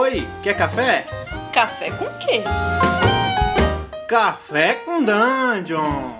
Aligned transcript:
Oi, 0.00 0.24
quer 0.44 0.56
café? 0.56 1.04
Café 1.52 1.90
com 1.90 2.04
quê? 2.20 2.44
Café 4.08 4.74
com 4.74 5.02
Dungeon! 5.02 6.12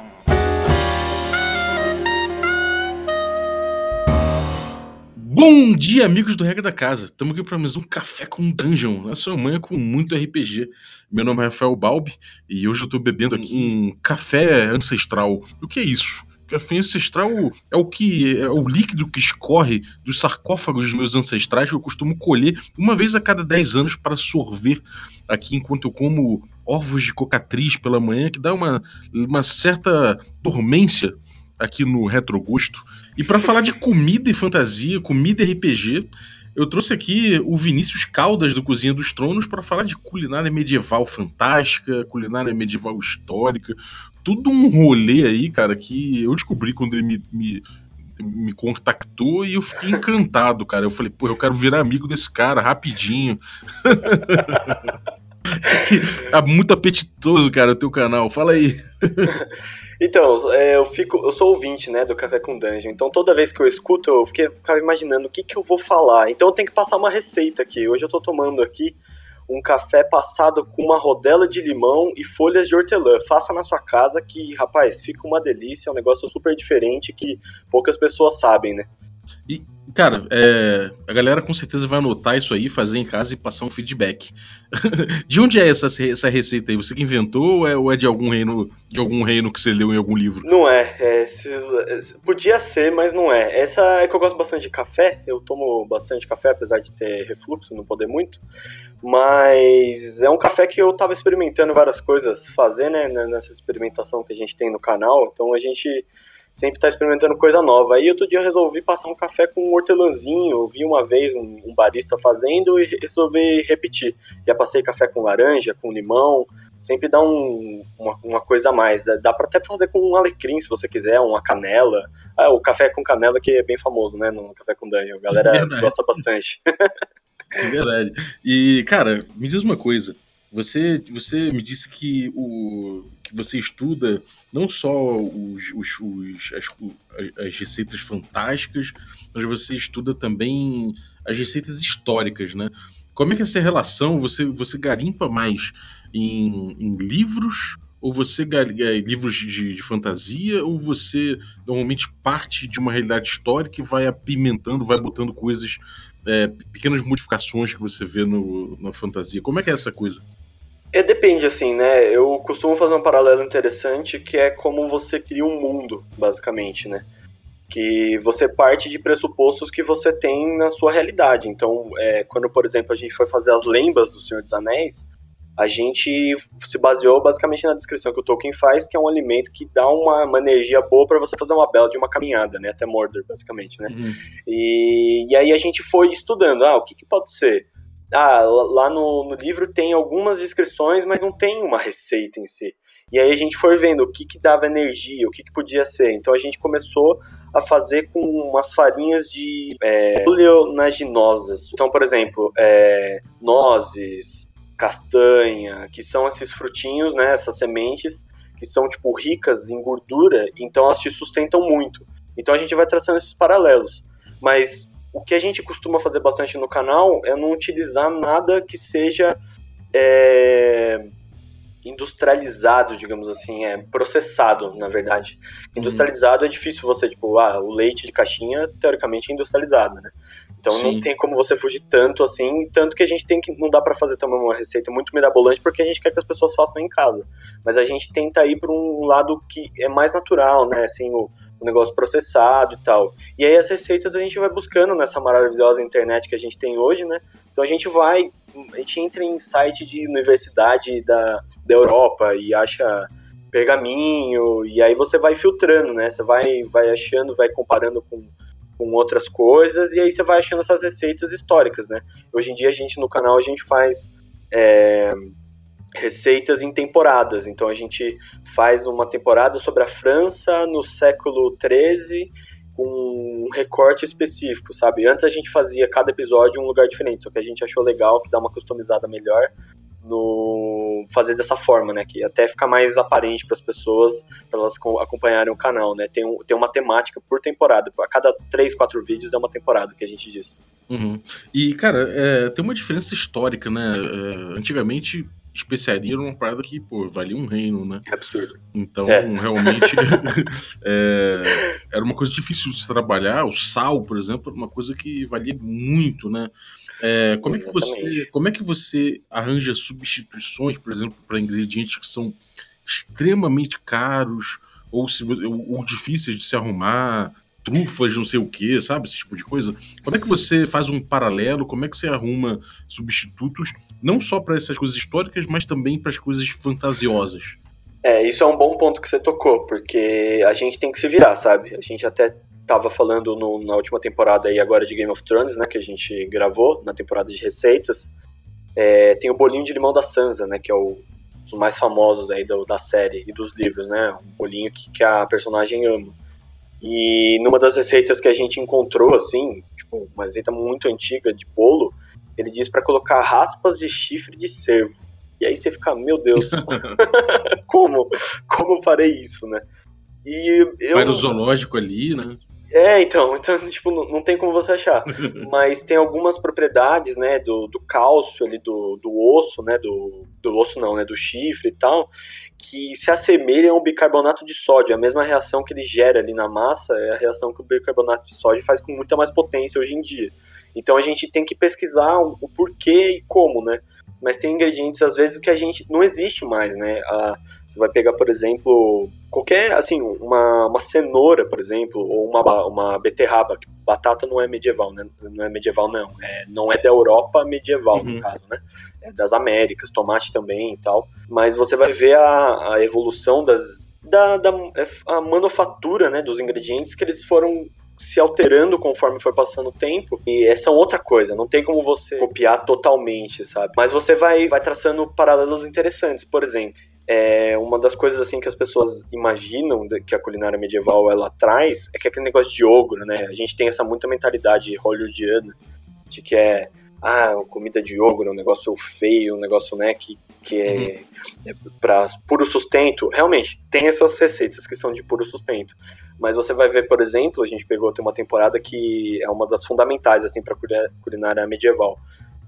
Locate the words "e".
12.49-12.67, 33.17-33.23, 34.31-34.35, 35.43-35.53, 49.47-49.55, 72.17-72.23, 79.49-79.65, 83.33-83.37, 112.81-112.99, 128.45-128.83, 153.81-153.85, 184.47-185.27, 185.31-185.37, 193.13-193.19, 242.75-242.83, 243.39-243.45, 252.37-252.55, 254.67-254.83, 259.93-260.01, 291.53-291.75, 343.27-343.33, 346.81-347.43, 355.41-355.47, 360.25-360.67, 371.69-371.73, 383.17-383.25, 400.75-400.79, 410.27-410.47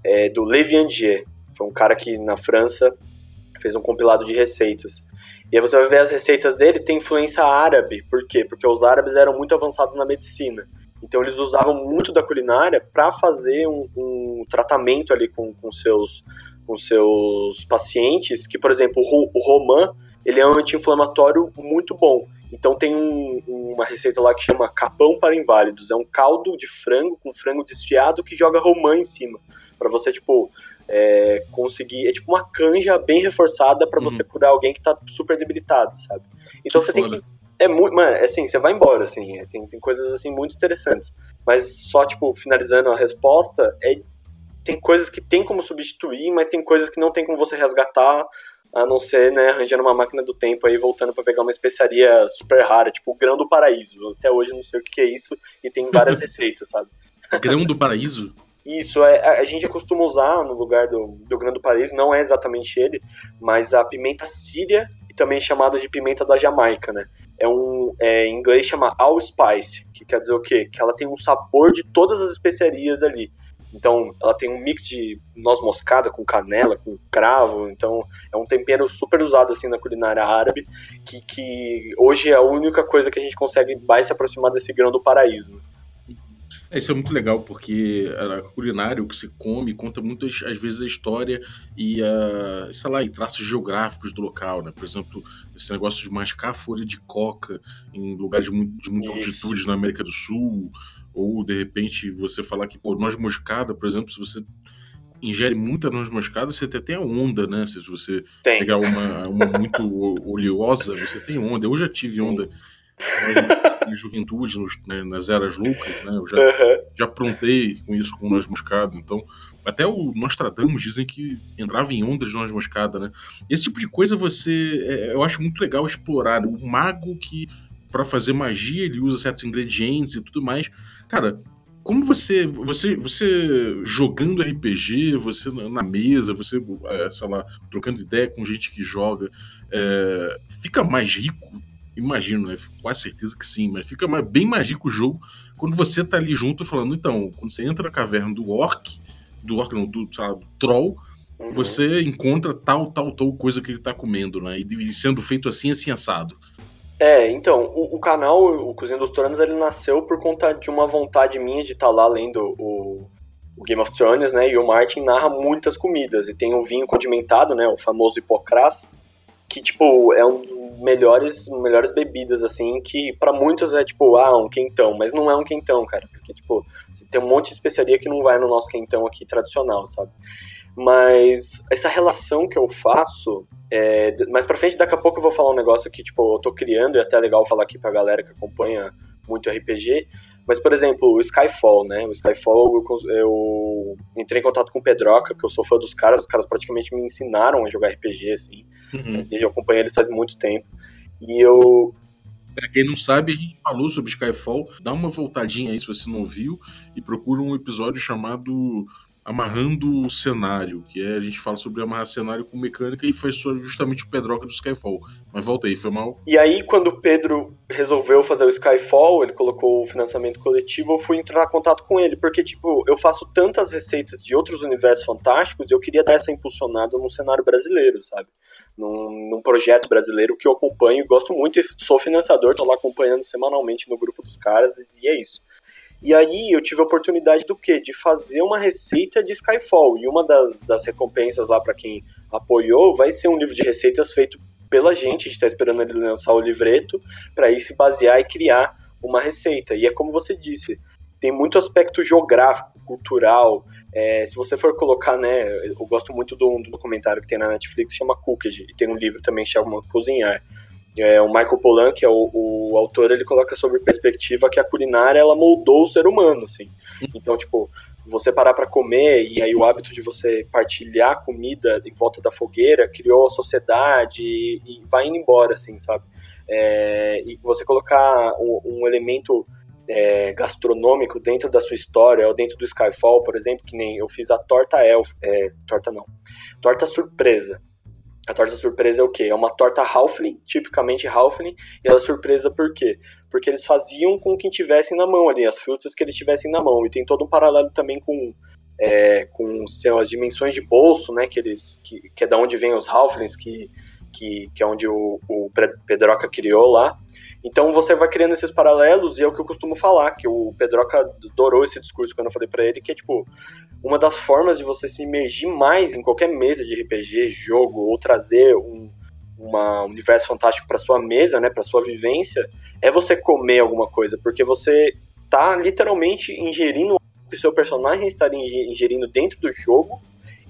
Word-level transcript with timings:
é 0.05 0.29
do 0.29 0.45
Levi 0.45 0.77
Angier. 0.77 1.25
Foi 1.57 1.67
um 1.67 1.73
cara 1.73 1.95
que 1.95 2.19
na 2.19 2.37
França 2.37 2.97
fez 3.61 3.75
um 3.75 3.81
compilado 3.81 4.25
de 4.25 4.33
receitas. 4.33 5.07
E 5.53 5.57
aí 5.57 5.61
você 5.61 5.77
vai 5.77 5.89
ver 5.89 5.99
as 5.99 6.11
receitas 6.11 6.57
dele 6.57 6.81
tem 6.81 6.99
influência 6.99 7.45
árabe. 7.45 8.03
Por 8.09 8.27
quê? 8.27 8.45
Porque 8.45 8.67
os 8.67 8.83
árabes 8.83 9.15
eram 9.15 9.37
muito 9.37 9.55
avançados 9.55 9.95
na 9.95 10.07
medicina. 10.07 10.67
Então 11.03 11.23
eles 11.23 11.39
usavam 11.39 11.75
muito 11.85 12.13
da 12.13 12.23
culinária 12.23 12.81
para 12.81 13.11
fazer 13.11 13.67
um, 13.67 13.89
um, 13.97 14.45
tratamento 14.49 15.13
ali 15.13 15.29
com, 15.29 15.53
com, 15.55 15.73
seus, 15.73 16.25
com 16.67 16.77
seus 16.77 17.65
pacientes, 17.65 18.47
que, 18.47 18.59
por 18.59 18.71
exemplo, 18.71 19.03
o, 19.03 19.31
o 19.35 19.43
romã, 19.43 19.93
ele 20.25 20.41
é 20.41 20.47
um 20.47 20.55
anti-inflamatório 20.55 21.53
muito 21.57 21.95
bom. 21.95 22.27
Então 22.53 22.77
tem 22.77 22.95
um, 22.95 23.43
uma 23.47 23.85
receita 23.85 24.21
lá 24.21 24.35
que 24.35 24.43
chama 24.43 24.69
capão 24.69 25.19
para 25.19 25.35
inválidos. 25.35 25.91
É 25.91 25.95
um 25.95 26.05
caldo 26.05 26.57
de 26.57 26.67
frango 26.67 27.19
com 27.23 27.35
frango 27.35 27.65
desfiado 27.65 28.25
que 28.25 28.37
joga 28.37 28.59
romã 28.59 28.97
em 28.97 29.05
cima. 29.05 29.39
para 29.79 29.89
você, 29.89 30.13
tipo, 30.13 30.51
é, 30.89 31.45
conseguir. 31.53 32.09
É 32.09 32.13
tipo 32.13 32.33
uma 32.33 32.45
canja 32.45 32.99
bem 32.99 33.23
reforçada 33.23 33.89
para 33.89 34.01
uhum. 34.01 34.11
você 34.11 34.25
curar 34.25 34.51
alguém 34.51 34.73
que 34.73 34.81
tá 34.81 34.99
super 35.07 35.37
debilitado, 35.37 35.95
sabe? 35.95 36.25
Então 36.65 36.81
que 36.81 36.87
você 36.87 36.93
foda. 36.93 37.09
tem 37.09 37.21
que 37.21 37.41
é 37.61 37.69
muito. 37.69 37.95
Mano, 37.95 38.17
é 38.17 38.25
assim, 38.25 38.49
você 38.49 38.59
vai 38.59 38.73
embora, 38.73 39.05
assim. 39.05 39.39
É, 39.39 39.45
tem, 39.45 39.67
tem 39.69 39.79
coisas 39.79 40.13
assim 40.13 40.31
muito 40.31 40.57
interessantes. 40.57 41.13
Mas 41.47 41.91
só, 41.91 42.07
tipo, 42.07 42.35
finalizando 42.35 42.91
a 42.91 42.97
resposta, 42.97 43.77
é, 43.85 44.01
tem 44.65 44.81
coisas 44.81 45.11
que 45.11 45.21
tem 45.21 45.45
como 45.45 45.63
substituir, 45.63 46.31
mas 46.31 46.49
tem 46.49 46.65
coisas 46.65 46.89
que 46.89 46.99
não 46.99 47.13
tem 47.13 47.25
como 47.25 47.37
você 47.37 47.57
resgatar, 47.57 48.27
a 48.75 48.87
não 48.87 49.01
ser, 49.01 49.33
né, 49.33 49.49
arranjando 49.49 49.83
uma 49.83 49.95
máquina 49.95 50.23
do 50.23 50.35
tempo 50.35 50.67
aí, 50.67 50.77
voltando 50.77 51.13
para 51.13 51.25
pegar 51.25 51.43
uma 51.43 51.51
especiaria 51.51 52.27
super 52.29 52.63
rara, 52.63 52.91
tipo 52.91 53.13
o 53.13 53.17
grão 53.17 53.37
do 53.37 53.49
paraíso. 53.49 53.99
Até 54.17 54.31
hoje 54.31 54.51
eu 54.51 54.57
não 54.57 54.63
sei 54.63 54.81
o 54.81 54.83
que 54.83 55.01
é 55.01 55.05
isso, 55.05 55.37
e 55.63 55.71
tem 55.71 55.91
várias 55.91 56.19
receitas, 56.21 56.69
sabe? 56.69 56.89
Grão 57.41 57.65
do 57.65 57.77
paraíso? 57.77 58.33
Isso, 58.65 59.03
é, 59.03 59.21
a, 59.21 59.41
a 59.41 59.45
gente 59.45 59.67
costuma 59.69 60.05
usar 60.05 60.45
no 60.45 60.53
lugar 60.53 60.89
do, 60.89 61.19
do 61.27 61.39
grão 61.39 61.53
do 61.53 61.61
paraíso, 61.61 61.95
não 61.97 62.15
é 62.15 62.21
exatamente 62.21 62.79
ele, 62.79 63.01
mas 63.41 63.73
a 63.73 63.85
pimenta 63.85 64.27
síria 64.27 64.89
e 65.09 65.15
também 65.15 65.41
chamada 65.41 65.79
de 65.79 65.89
pimenta 65.89 66.25
da 66.25 66.37
Jamaica, 66.37 66.93
né? 66.93 67.07
é 67.41 67.49
um 67.49 67.95
é, 67.99 68.27
em 68.27 68.37
inglês 68.37 68.67
chama 68.67 68.95
allspice, 68.99 69.87
que 69.95 70.05
quer 70.05 70.21
dizer 70.21 70.35
o 70.35 70.41
quê? 70.41 70.69
Que 70.71 70.81
ela 70.81 70.95
tem 70.95 71.09
um 71.09 71.17
sabor 71.17 71.73
de 71.73 71.83
todas 71.83 72.21
as 72.21 72.31
especiarias 72.31 73.03
ali. 73.03 73.33
Então, 73.73 74.15
ela 74.23 74.35
tem 74.35 74.51
um 74.51 74.61
mix 74.61 74.83
de 74.83 75.21
noz 75.37 75.61
moscada 75.61 76.11
com 76.11 76.25
canela, 76.25 76.77
com 76.77 76.99
cravo. 77.11 77.69
Então, 77.69 78.05
é 78.33 78.37
um 78.37 78.47
tempero 78.47 78.89
super 78.89 79.23
usado 79.23 79.53
assim 79.53 79.69
na 79.69 79.79
culinária 79.79 80.25
árabe, 80.25 80.67
que, 81.05 81.21
que 81.21 81.95
hoje 81.99 82.31
é 82.31 82.35
a 82.35 82.43
única 82.43 82.83
coisa 82.83 83.11
que 83.11 83.19
a 83.19 83.23
gente 83.23 83.37
consegue 83.37 83.77
mais 83.87 84.07
se 84.07 84.13
aproximar 84.13 84.51
desse 84.51 84.73
grão 84.73 84.91
do 84.91 85.03
paraíso. 85.03 85.61
É, 86.71 86.79
isso 86.79 86.93
é 86.93 86.95
muito 86.95 87.13
legal, 87.13 87.41
porque 87.41 88.09
a 88.17 88.43
culinária, 88.43 89.03
o 89.03 89.09
que 89.09 89.17
se 89.17 89.27
come, 89.27 89.75
conta 89.75 90.01
muitas 90.01 90.41
às 90.47 90.57
vezes 90.57 90.81
a 90.81 90.87
história 90.87 91.41
e, 91.77 92.01
a, 92.01 92.73
sei 92.73 92.91
lá, 92.91 93.03
e 93.03 93.11
traços 93.11 93.45
geográficos 93.45 94.13
do 94.13 94.23
local, 94.23 94.63
né? 94.63 94.71
Por 94.71 94.85
exemplo, 94.85 95.23
esse 95.55 95.73
negócio 95.73 96.09
de 96.09 96.15
mascar 96.15 96.55
folha 96.55 96.85
de 96.85 97.01
coca 97.01 97.61
em 97.93 98.15
lugares 98.17 98.47
de, 98.47 98.53
muito, 98.53 98.79
de 98.79 98.89
muita 98.89 99.11
altitude 99.11 99.67
na 99.67 99.75
América 99.75 100.05
do 100.05 100.13
Sul, 100.13 100.71
ou 101.21 101.45
de 101.45 101.57
repente 101.57 102.11
você 102.11 102.43
falar 102.43 102.67
que, 102.67 102.79
pô, 102.79 102.95
noz 102.95 103.17
moscada, 103.17 103.75
por 103.75 103.87
exemplo, 103.87 104.11
se 104.11 104.19
você 104.19 104.45
ingere 105.23 105.55
muita 105.55 105.91
noz 105.91 106.09
moscada, 106.09 106.53
você 106.53 106.67
tem 106.67 106.81
até 106.81 106.99
onda, 106.99 107.47
né? 107.47 107.67
Se 107.67 107.79
você 107.81 108.25
tem. 108.43 108.59
pegar 108.59 108.79
uma, 108.79 109.29
uma 109.29 109.59
muito 109.59 109.83
oleosa, 110.27 110.95
você 110.95 111.21
tem 111.21 111.39
onda. 111.39 111.67
Eu 111.67 111.77
já 111.77 111.89
tive 111.89 112.15
Sim. 112.15 112.23
onda 112.23 112.49
em 113.89 113.97
juventude, 113.97 114.59
nos, 114.59 114.77
né, 114.87 115.03
nas 115.03 115.29
eras 115.29 115.57
loucas, 115.57 116.05
né? 116.05 116.13
Eu 116.17 116.27
já, 116.27 116.37
uhum. 116.37 116.85
já 116.99 117.05
aprontei 117.05 117.81
com 117.87 117.95
isso 117.95 118.17
com 118.17 118.31
noz 118.31 118.47
moscada, 118.47 118.97
então 118.97 119.25
até 119.65 119.87
o 119.87 120.13
Nostradamus 120.15 120.83
dizem 120.83 121.05
que 121.05 121.39
entrava 121.59 121.93
em 121.93 122.03
ondas 122.03 122.31
de 122.31 122.35
noz 122.35 122.51
moscada, 122.51 122.99
né? 122.99 123.13
Esse 123.49 123.65
tipo 123.65 123.79
de 123.79 123.89
coisa 123.89 124.17
você, 124.17 124.81
é, 124.85 125.13
eu 125.13 125.23
acho 125.23 125.41
muito 125.43 125.61
legal 125.61 125.87
explorar. 125.87 126.41
Né? 126.41 126.49
O 126.49 126.67
mago 126.67 127.17
que 127.17 127.49
para 127.91 128.05
fazer 128.05 128.33
magia 128.33 128.85
ele 128.85 129.01
usa 129.01 129.19
certos 129.19 129.45
ingredientes 129.45 130.15
e 130.15 130.21
tudo 130.21 130.43
mais. 130.43 130.71
Cara, 131.09 131.39
como 131.83 132.05
você, 132.05 132.47
você, 132.47 132.95
você 132.95 133.85
jogando 133.85 134.43
RPG, 134.43 135.17
você 135.17 135.51
na 135.51 135.83
mesa, 135.83 136.35
você, 136.35 136.63
é, 136.85 137.11
sei 137.11 137.29
lá, 137.29 137.45
trocando 137.71 138.01
ideia 138.01 138.29
com 138.29 138.45
gente 138.45 138.71
que 138.71 138.83
joga, 138.83 139.31
é, 139.73 140.41
fica 140.63 140.85
mais 140.85 141.15
rico? 141.15 141.51
Imagino, 141.97 142.49
né? 142.49 142.57
Quase 142.81 143.03
certeza 143.03 143.37
que 143.37 143.45
sim, 143.45 143.71
mas 143.71 143.87
fica 143.87 144.07
mais, 144.07 144.27
bem 144.27 144.47
mais 144.47 144.69
rico 144.69 144.89
o 144.89 144.91
jogo 144.91 145.21
quando 145.61 145.77
você 145.77 146.03
tá 146.03 146.17
ali 146.17 146.35
junto 146.35 146.65
falando, 146.65 146.95
então, 146.95 147.31
quando 147.37 147.53
você 147.53 147.67
entra 147.67 147.85
na 147.85 147.91
caverna 147.91 148.35
do 148.35 148.49
orc, 148.49 148.99
do 149.43 149.59
orc 149.59 149.75
não, 149.75 149.85
do, 149.85 150.09
sabe, 150.11 150.41
do 150.41 150.47
troll, 150.59 150.97
uhum. 151.39 151.51
você 151.53 152.01
encontra 152.01 152.55
tal, 152.55 152.91
tal, 152.91 153.13
tal 153.15 153.31
coisa 153.35 153.61
que 153.61 153.71
ele 153.71 153.79
tá 153.79 153.93
comendo, 153.93 154.41
né? 154.41 154.59
E 154.59 154.93
sendo 154.95 155.21
feito 155.21 155.51
assim, 155.51 155.71
assim, 155.71 155.91
assado. 155.91 156.35
É, 157.01 157.31
então, 157.31 157.65
o, 157.75 157.97
o, 157.97 157.99
canal, 157.99 158.45
o 158.45 158.75
Cozinha 158.75 158.99
dos 158.99 159.09
Tronos, 159.09 159.41
ele 159.41 159.55
nasceu 159.55 160.03
por 160.03 160.21
conta 160.21 160.53
de 160.53 160.69
uma 160.69 160.87
vontade 160.87 161.39
minha 161.39 161.65
de 161.65 161.73
estar 161.73 161.87
tá 161.87 161.93
lá 161.93 162.07
lendo 162.07 162.55
o, 162.59 163.07
o, 163.57 163.65
Game 163.65 163.81
of 163.81 163.91
Thrones, 163.97 164.35
né? 164.35 164.51
E 164.51 164.59
o 164.59 164.67
Martin 164.67 165.01
narra 165.01 165.31
muitas 165.31 165.79
comidas. 165.79 166.29
E 166.29 166.37
tem 166.37 166.55
o 166.55 166.63
vinho 166.63 166.87
condimentado, 166.87 167.55
né? 167.55 167.67
O 167.67 167.79
famoso 167.79 168.19
hipocras, 168.19 168.91
que, 169.49 169.63
tipo, 169.63 170.13
é 170.13 170.23
um 170.27 170.43
dos 170.43 170.79
melhores, 170.79 171.49
melhores 171.49 171.91
bebidas, 171.95 172.43
assim, 172.43 172.83
que 172.83 173.15
para 173.19 173.33
muitos 173.33 173.73
é, 173.73 173.83
tipo, 173.83 174.17
ah, 174.17 174.37
um 174.37 174.51
quentão. 174.51 174.95
Mas 174.95 175.11
não 175.11 175.31
é 175.31 175.35
um 175.35 175.43
quentão, 175.43 175.87
cara. 175.87 176.07
Porque, 176.13 176.35
tipo, 176.35 176.67
você 176.93 177.07
tem 177.11 177.19
um 177.19 177.27
monte 177.27 177.47
de 177.47 177.55
especiaria 177.55 177.99
que 177.99 178.11
não 178.11 178.23
vai 178.23 178.39
no 178.39 178.47
nosso 178.47 178.69
quentão 178.69 179.07
aqui 179.07 179.25
tradicional, 179.25 179.87
sabe? 179.87 180.11
Mas 180.77 181.65
essa 181.71 181.89
relação 181.89 182.49
que 182.49 182.59
eu 182.59 182.69
faço, 182.69 183.47
é, 183.71 184.15
mais 184.27 184.47
pra 184.47 184.57
frente, 184.57 184.77
daqui 184.77 184.95
a 184.95 184.99
pouco 184.99 185.19
eu 185.19 185.23
vou 185.23 185.31
falar 185.31 185.53
um 185.53 185.57
negócio 185.57 185.91
que, 185.91 186.03
tipo, 186.03 186.37
eu 186.37 186.41
tô 186.41 186.53
criando 186.53 186.97
e 186.97 186.99
é 186.99 187.03
até 187.03 187.19
legal 187.19 187.47
falar 187.47 187.65
aqui 187.65 187.79
pra 187.79 187.91
galera 187.91 188.23
que 188.23 188.31
acompanha 188.31 188.93
muito 189.29 189.49
RPG. 189.49 190.07
Mas, 190.47 190.59
por 190.59 190.73
exemplo, 190.73 191.13
o 191.13 191.21
Skyfall, 191.21 191.87
né? 191.87 192.07
O 192.07 192.11
Skyfall, 192.11 192.73
eu, 192.77 193.15
eu 193.17 193.97
entrei 194.17 194.41
em 194.41 194.45
contato 194.45 194.73
com 194.73 194.81
o 194.81 194.83
Pedroca, 194.83 195.35
que 195.35 195.45
eu 195.45 195.49
sou 195.49 195.65
fã 195.65 195.79
dos 195.79 195.95
caras, 195.95 196.23
os 196.23 196.27
caras 196.27 196.47
praticamente 196.47 196.95
me 196.95 197.05
ensinaram 197.05 197.65
a 197.65 197.69
jogar 197.69 197.91
RPG, 197.91 198.33
assim. 198.33 198.65
Uhum. 198.93 199.27
Eu 199.31 199.49
acompanho 199.49 199.81
eles 199.81 199.95
faz 199.95 200.09
muito 200.09 200.37
tempo. 200.37 200.67
E 201.21 201.45
eu, 201.45 201.95
Pra 202.55 202.69
quem 202.69 202.85
não 202.85 202.97
sabe, 202.97 203.33
a 203.33 203.37
gente 203.37 203.59
falou 203.63 203.89
sobre 203.91 204.11
Skyfall. 204.11 204.69
Dá 204.83 204.93
uma 204.93 205.09
voltadinha 205.09 205.73
aí 205.73 205.79
se 205.79 205.87
você 205.87 206.11
não 206.11 206.27
viu 206.27 206.59
e 206.97 207.01
procura 207.01 207.41
um 207.41 207.55
episódio 207.55 208.01
chamado 208.01 208.87
amarrando 209.25 210.01
o 210.01 210.11
cenário, 210.11 210.85
que 210.89 211.01
é 211.01 211.17
a 211.17 211.21
gente 211.21 211.39
fala 211.39 211.57
sobre 211.57 211.83
amarrar 211.83 212.07
cenário 212.07 212.45
com 212.45 212.59
mecânica 212.59 213.07
e 213.07 213.13
foi 213.13 213.33
justamente 213.33 214.05
o 214.05 214.11
Pedroca 214.11 214.47
do 214.47 214.53
Skyfall. 214.53 215.01
Mas 215.33 215.45
volta 215.45 215.67
aí, 215.67 215.77
foi 215.77 215.91
mal. 215.91 216.21
E 216.27 216.37
aí, 216.39 216.63
quando 216.63 216.89
o 216.89 217.01
Pedro 217.01 217.57
resolveu 217.71 218.23
fazer 218.23 218.45
o 218.45 218.49
Skyfall, 218.49 219.23
ele 219.23 219.33
colocou 219.33 219.83
o 219.83 219.87
financiamento 219.87 220.41
coletivo, 220.41 220.95
eu 220.95 220.99
fui 220.99 221.19
entrar 221.19 221.45
em 221.45 221.51
contato 221.51 221.85
com 221.85 222.01
ele, 222.01 222.17
porque, 222.17 222.43
tipo, 222.43 222.83
eu 222.89 222.97
faço 222.97 223.31
tantas 223.33 223.73
receitas 223.73 224.23
de 224.23 224.35
outros 224.35 224.63
universos 224.63 225.05
fantásticos 225.05 225.71
eu 225.71 225.79
queria 225.79 226.03
dar 226.03 226.15
essa 226.15 226.33
impulsionada 226.33 226.99
no 226.99 227.09
cenário 227.09 227.45
brasileiro, 227.45 228.01
sabe? 228.01 228.29
Num, 228.77 229.31
num 229.31 229.43
projeto 229.43 229.89
brasileiro 229.89 230.37
que 230.37 230.49
eu 230.49 230.53
acompanho 230.53 231.07
gosto 231.07 231.33
muito 231.33 231.61
sou 231.79 231.99
financiador, 231.99 232.55
tô 232.55 232.65
lá 232.65 232.75
acompanhando 232.75 233.23
semanalmente 233.23 233.89
no 233.89 233.99
grupo 233.99 234.23
dos 234.23 234.37
caras 234.37 234.75
e 235.01 235.09
é 235.09 235.21
isso. 235.21 235.41
E 236.03 236.15
aí 236.15 236.51
eu 236.51 236.63
tive 236.63 236.81
a 236.81 236.85
oportunidade 236.85 237.45
do 237.45 237.55
quê? 237.55 237.81
De 237.81 237.93
fazer 237.93 238.43
uma 238.43 238.59
receita 238.59 239.23
de 239.23 239.33
Skyfall. 239.33 239.99
E 239.99 240.09
uma 240.09 240.27
das, 240.27 240.59
das 240.59 240.85
recompensas 240.85 241.49
lá 241.49 241.61
para 241.61 241.75
quem 241.75 242.03
apoiou 242.33 242.97
vai 242.97 243.11
ser 243.11 243.29
um 243.29 243.37
livro 243.37 243.55
de 243.55 243.63
receitas 243.63 244.13
feito 244.13 244.39
pela 244.71 244.95
gente. 244.95 245.23
A 245.23 245.29
gente 245.29 245.33
está 245.33 245.47
esperando 245.47 245.83
ele 245.83 245.93
lançar 245.93 246.33
o 246.33 246.41
livreto 246.41 247.01
para 247.35 247.49
aí 247.49 247.61
se 247.61 247.77
basear 247.77 248.19
e 248.19 248.25
criar 248.25 248.75
uma 249.03 249.21
receita. 249.21 249.75
E 249.75 249.87
é 249.87 249.93
como 249.93 250.13
você 250.13 250.37
disse, 250.37 250.81
tem 251.19 251.31
muito 251.31 251.59
aspecto 251.59 252.03
geográfico, 252.03 252.81
cultural. 252.87 253.65
É, 253.95 254.27
se 254.27 254.35
você 254.35 254.57
for 254.57 254.75
colocar, 254.77 255.17
né, 255.17 255.49
eu 255.67 255.87
gosto 255.87 256.13
muito 256.13 256.35
do, 256.35 256.61
do 256.63 256.71
documentário 256.71 257.23
que 257.23 257.29
tem 257.29 257.39
na 257.39 257.49
Netflix, 257.49 257.95
chama 257.95 258.17
Cooked, 258.17 258.67
e 258.69 258.75
tem 258.75 258.89
um 258.89 258.97
livro 258.97 259.21
também 259.23 259.45
que 259.45 259.51
chama 259.51 259.83
Cozinhar. 259.89 260.43
É, 260.99 261.21
o 261.21 261.29
Michael 261.29 261.59
Pollan, 261.59 261.93
que 261.93 262.05
é 262.05 262.09
o, 262.09 262.31
o, 262.33 262.77
autor, 262.77 263.11
ele 263.11 263.25
coloca 263.25 263.55
sobre 263.55 263.79
perspectiva 263.79 264.51
que 264.51 264.59
a 264.59 264.65
culinária 264.65 265.21
ela 265.21 265.37
moldou 265.37 265.85
o 265.85 265.87
ser 265.87 266.07
humano, 266.07 266.43
assim. 266.43 266.69
Então, 267.15 267.37
tipo, 267.37 267.71
você 268.05 268.33
parar 268.33 268.55
para 268.55 268.67
comer 268.67 269.29
e 269.31 269.41
aí 269.41 269.55
o 269.55 269.65
hábito 269.65 269.93
de 269.93 270.03
você 270.03 270.47
partilhar 270.51 271.25
comida 271.25 271.81
em 271.87 271.95
volta 271.95 272.21
da 272.21 272.33
fogueira 272.33 272.89
criou 272.89 273.27
a 273.27 273.31
sociedade 273.31 274.23
e, 274.23 274.61
e 274.67 274.83
vai 274.91 275.07
indo 275.07 275.17
embora, 275.17 275.55
assim, 275.55 275.79
sabe? 275.79 276.05
É, 276.49 277.23
e 277.25 277.39
você 277.43 277.65
colocar 277.65 278.35
um, 278.41 278.61
um 278.65 278.87
elemento 278.87 279.47
é, 279.89 280.33
gastronômico 280.33 281.21
dentro 281.21 281.51
da 281.51 281.61
sua 281.61 281.75
história, 281.75 282.27
ou 282.27 282.35
dentro 282.35 282.57
do 282.57 282.65
Skyfall, 282.65 283.23
por 283.23 283.37
exemplo, 283.37 283.65
que 283.65 283.77
nem 283.77 283.97
eu 283.97 284.09
fiz 284.09 284.31
a 284.31 284.39
torta 284.39 284.85
elf, 284.85 285.13
é, 285.23 285.51
torta 285.67 285.91
não, 285.91 286.05
torta 286.61 286.87
surpresa. 286.87 287.61
A 288.31 288.35
torta 288.35 288.55
surpresa 288.55 289.03
é 289.03 289.05
o 289.05 289.11
quê? 289.11 289.25
É 289.25 289.35
uma 289.35 289.51
torta 289.51 289.83
Halfling, 289.83 290.41
tipicamente 290.45 291.09
Halfling, 291.09 291.53
e 291.85 291.89
ela 291.89 291.97
é 291.97 292.01
surpresa 292.01 292.49
por 292.49 292.73
quê? 292.73 292.97
Porque 293.29 293.51
eles 293.51 293.67
faziam 293.67 294.17
com 294.21 294.37
quem 294.37 294.49
tivessem 294.49 294.97
na 294.97 295.05
mão 295.05 295.29
ali, 295.29 295.45
as 295.45 295.59
frutas 295.59 295.97
que 295.97 296.05
eles 296.05 296.15
tivessem 296.15 296.49
na 296.49 296.63
mão. 296.63 296.87
E 296.87 296.91
tem 296.91 297.05
todo 297.05 297.25
um 297.25 297.29
paralelo 297.29 297.69
também 297.71 297.99
com, 297.99 298.33
é, 298.81 299.27
com 299.27 299.65
as 299.99 300.09
dimensões 300.09 300.55
de 300.55 300.61
bolso, 300.61 301.13
né? 301.13 301.27
Que, 301.27 301.41
eles, 301.41 301.83
que, 301.85 302.09
que 302.15 302.23
é 302.23 302.27
da 302.29 302.39
onde 302.39 302.57
vem 302.57 302.73
os 302.73 302.89
Halflings, 302.89 303.35
que, 303.35 303.69
que, 304.13 304.49
que 304.55 304.63
é 304.63 304.67
onde 304.67 304.87
o, 304.87 305.19
o 305.29 305.51
Pedroca 305.85 306.29
criou 306.29 306.71
lá. 306.71 306.97
Então 307.45 307.73
você 307.73 307.95
vai 307.95 308.09
criando 308.09 308.33
esses 308.33 308.51
paralelos 308.51 309.19
e 309.19 309.23
é 309.23 309.27
o 309.27 309.33
que 309.33 309.41
eu 309.41 309.45
costumo 309.45 309.75
falar, 309.75 310.11
que 310.13 310.29
o 310.29 310.55
Pedroca 310.59 310.99
adorou 311.33 311.65
esse 311.65 311.81
discurso 311.81 312.15
quando 312.15 312.27
eu 312.27 312.33
falei 312.33 312.49
para 312.49 312.65
ele, 312.65 312.81
que 312.81 312.93
é 312.93 312.95
tipo, 312.95 313.27
uma 313.83 313.99
das 313.99 314.17
formas 314.19 314.59
de 314.59 314.65
você 314.65 314.87
se 314.87 315.03
imergir 315.03 315.49
mais 315.49 315.95
em 315.95 316.03
qualquer 316.03 316.29
mesa 316.29 316.65
de 316.65 316.83
RPG, 316.83 317.31
jogo, 317.31 317.81
ou 317.81 317.99
trazer 317.99 318.55
um 318.57 318.91
uma 319.41 319.85
universo 319.85 320.27
fantástico 320.27 320.69
para 320.69 320.77
sua 320.77 321.01
mesa, 321.01 321.41
né, 321.41 321.49
para 321.49 321.63
sua 321.63 321.83
vivência, 321.83 322.47
é 322.83 322.91
você 322.91 323.17
comer 323.17 323.61
alguma 323.61 323.89
coisa, 323.89 324.19
porque 324.23 324.45
você 324.45 324.93
tá 325.31 325.57
literalmente 325.57 326.39
ingerindo 326.39 326.97
o 326.97 327.31
que 327.31 327.39
seu 327.39 327.53
personagem 327.53 328.07
estaria 328.07 328.71
ingerindo 328.71 329.09
dentro 329.09 329.41
do 329.41 329.51
jogo 329.51 329.99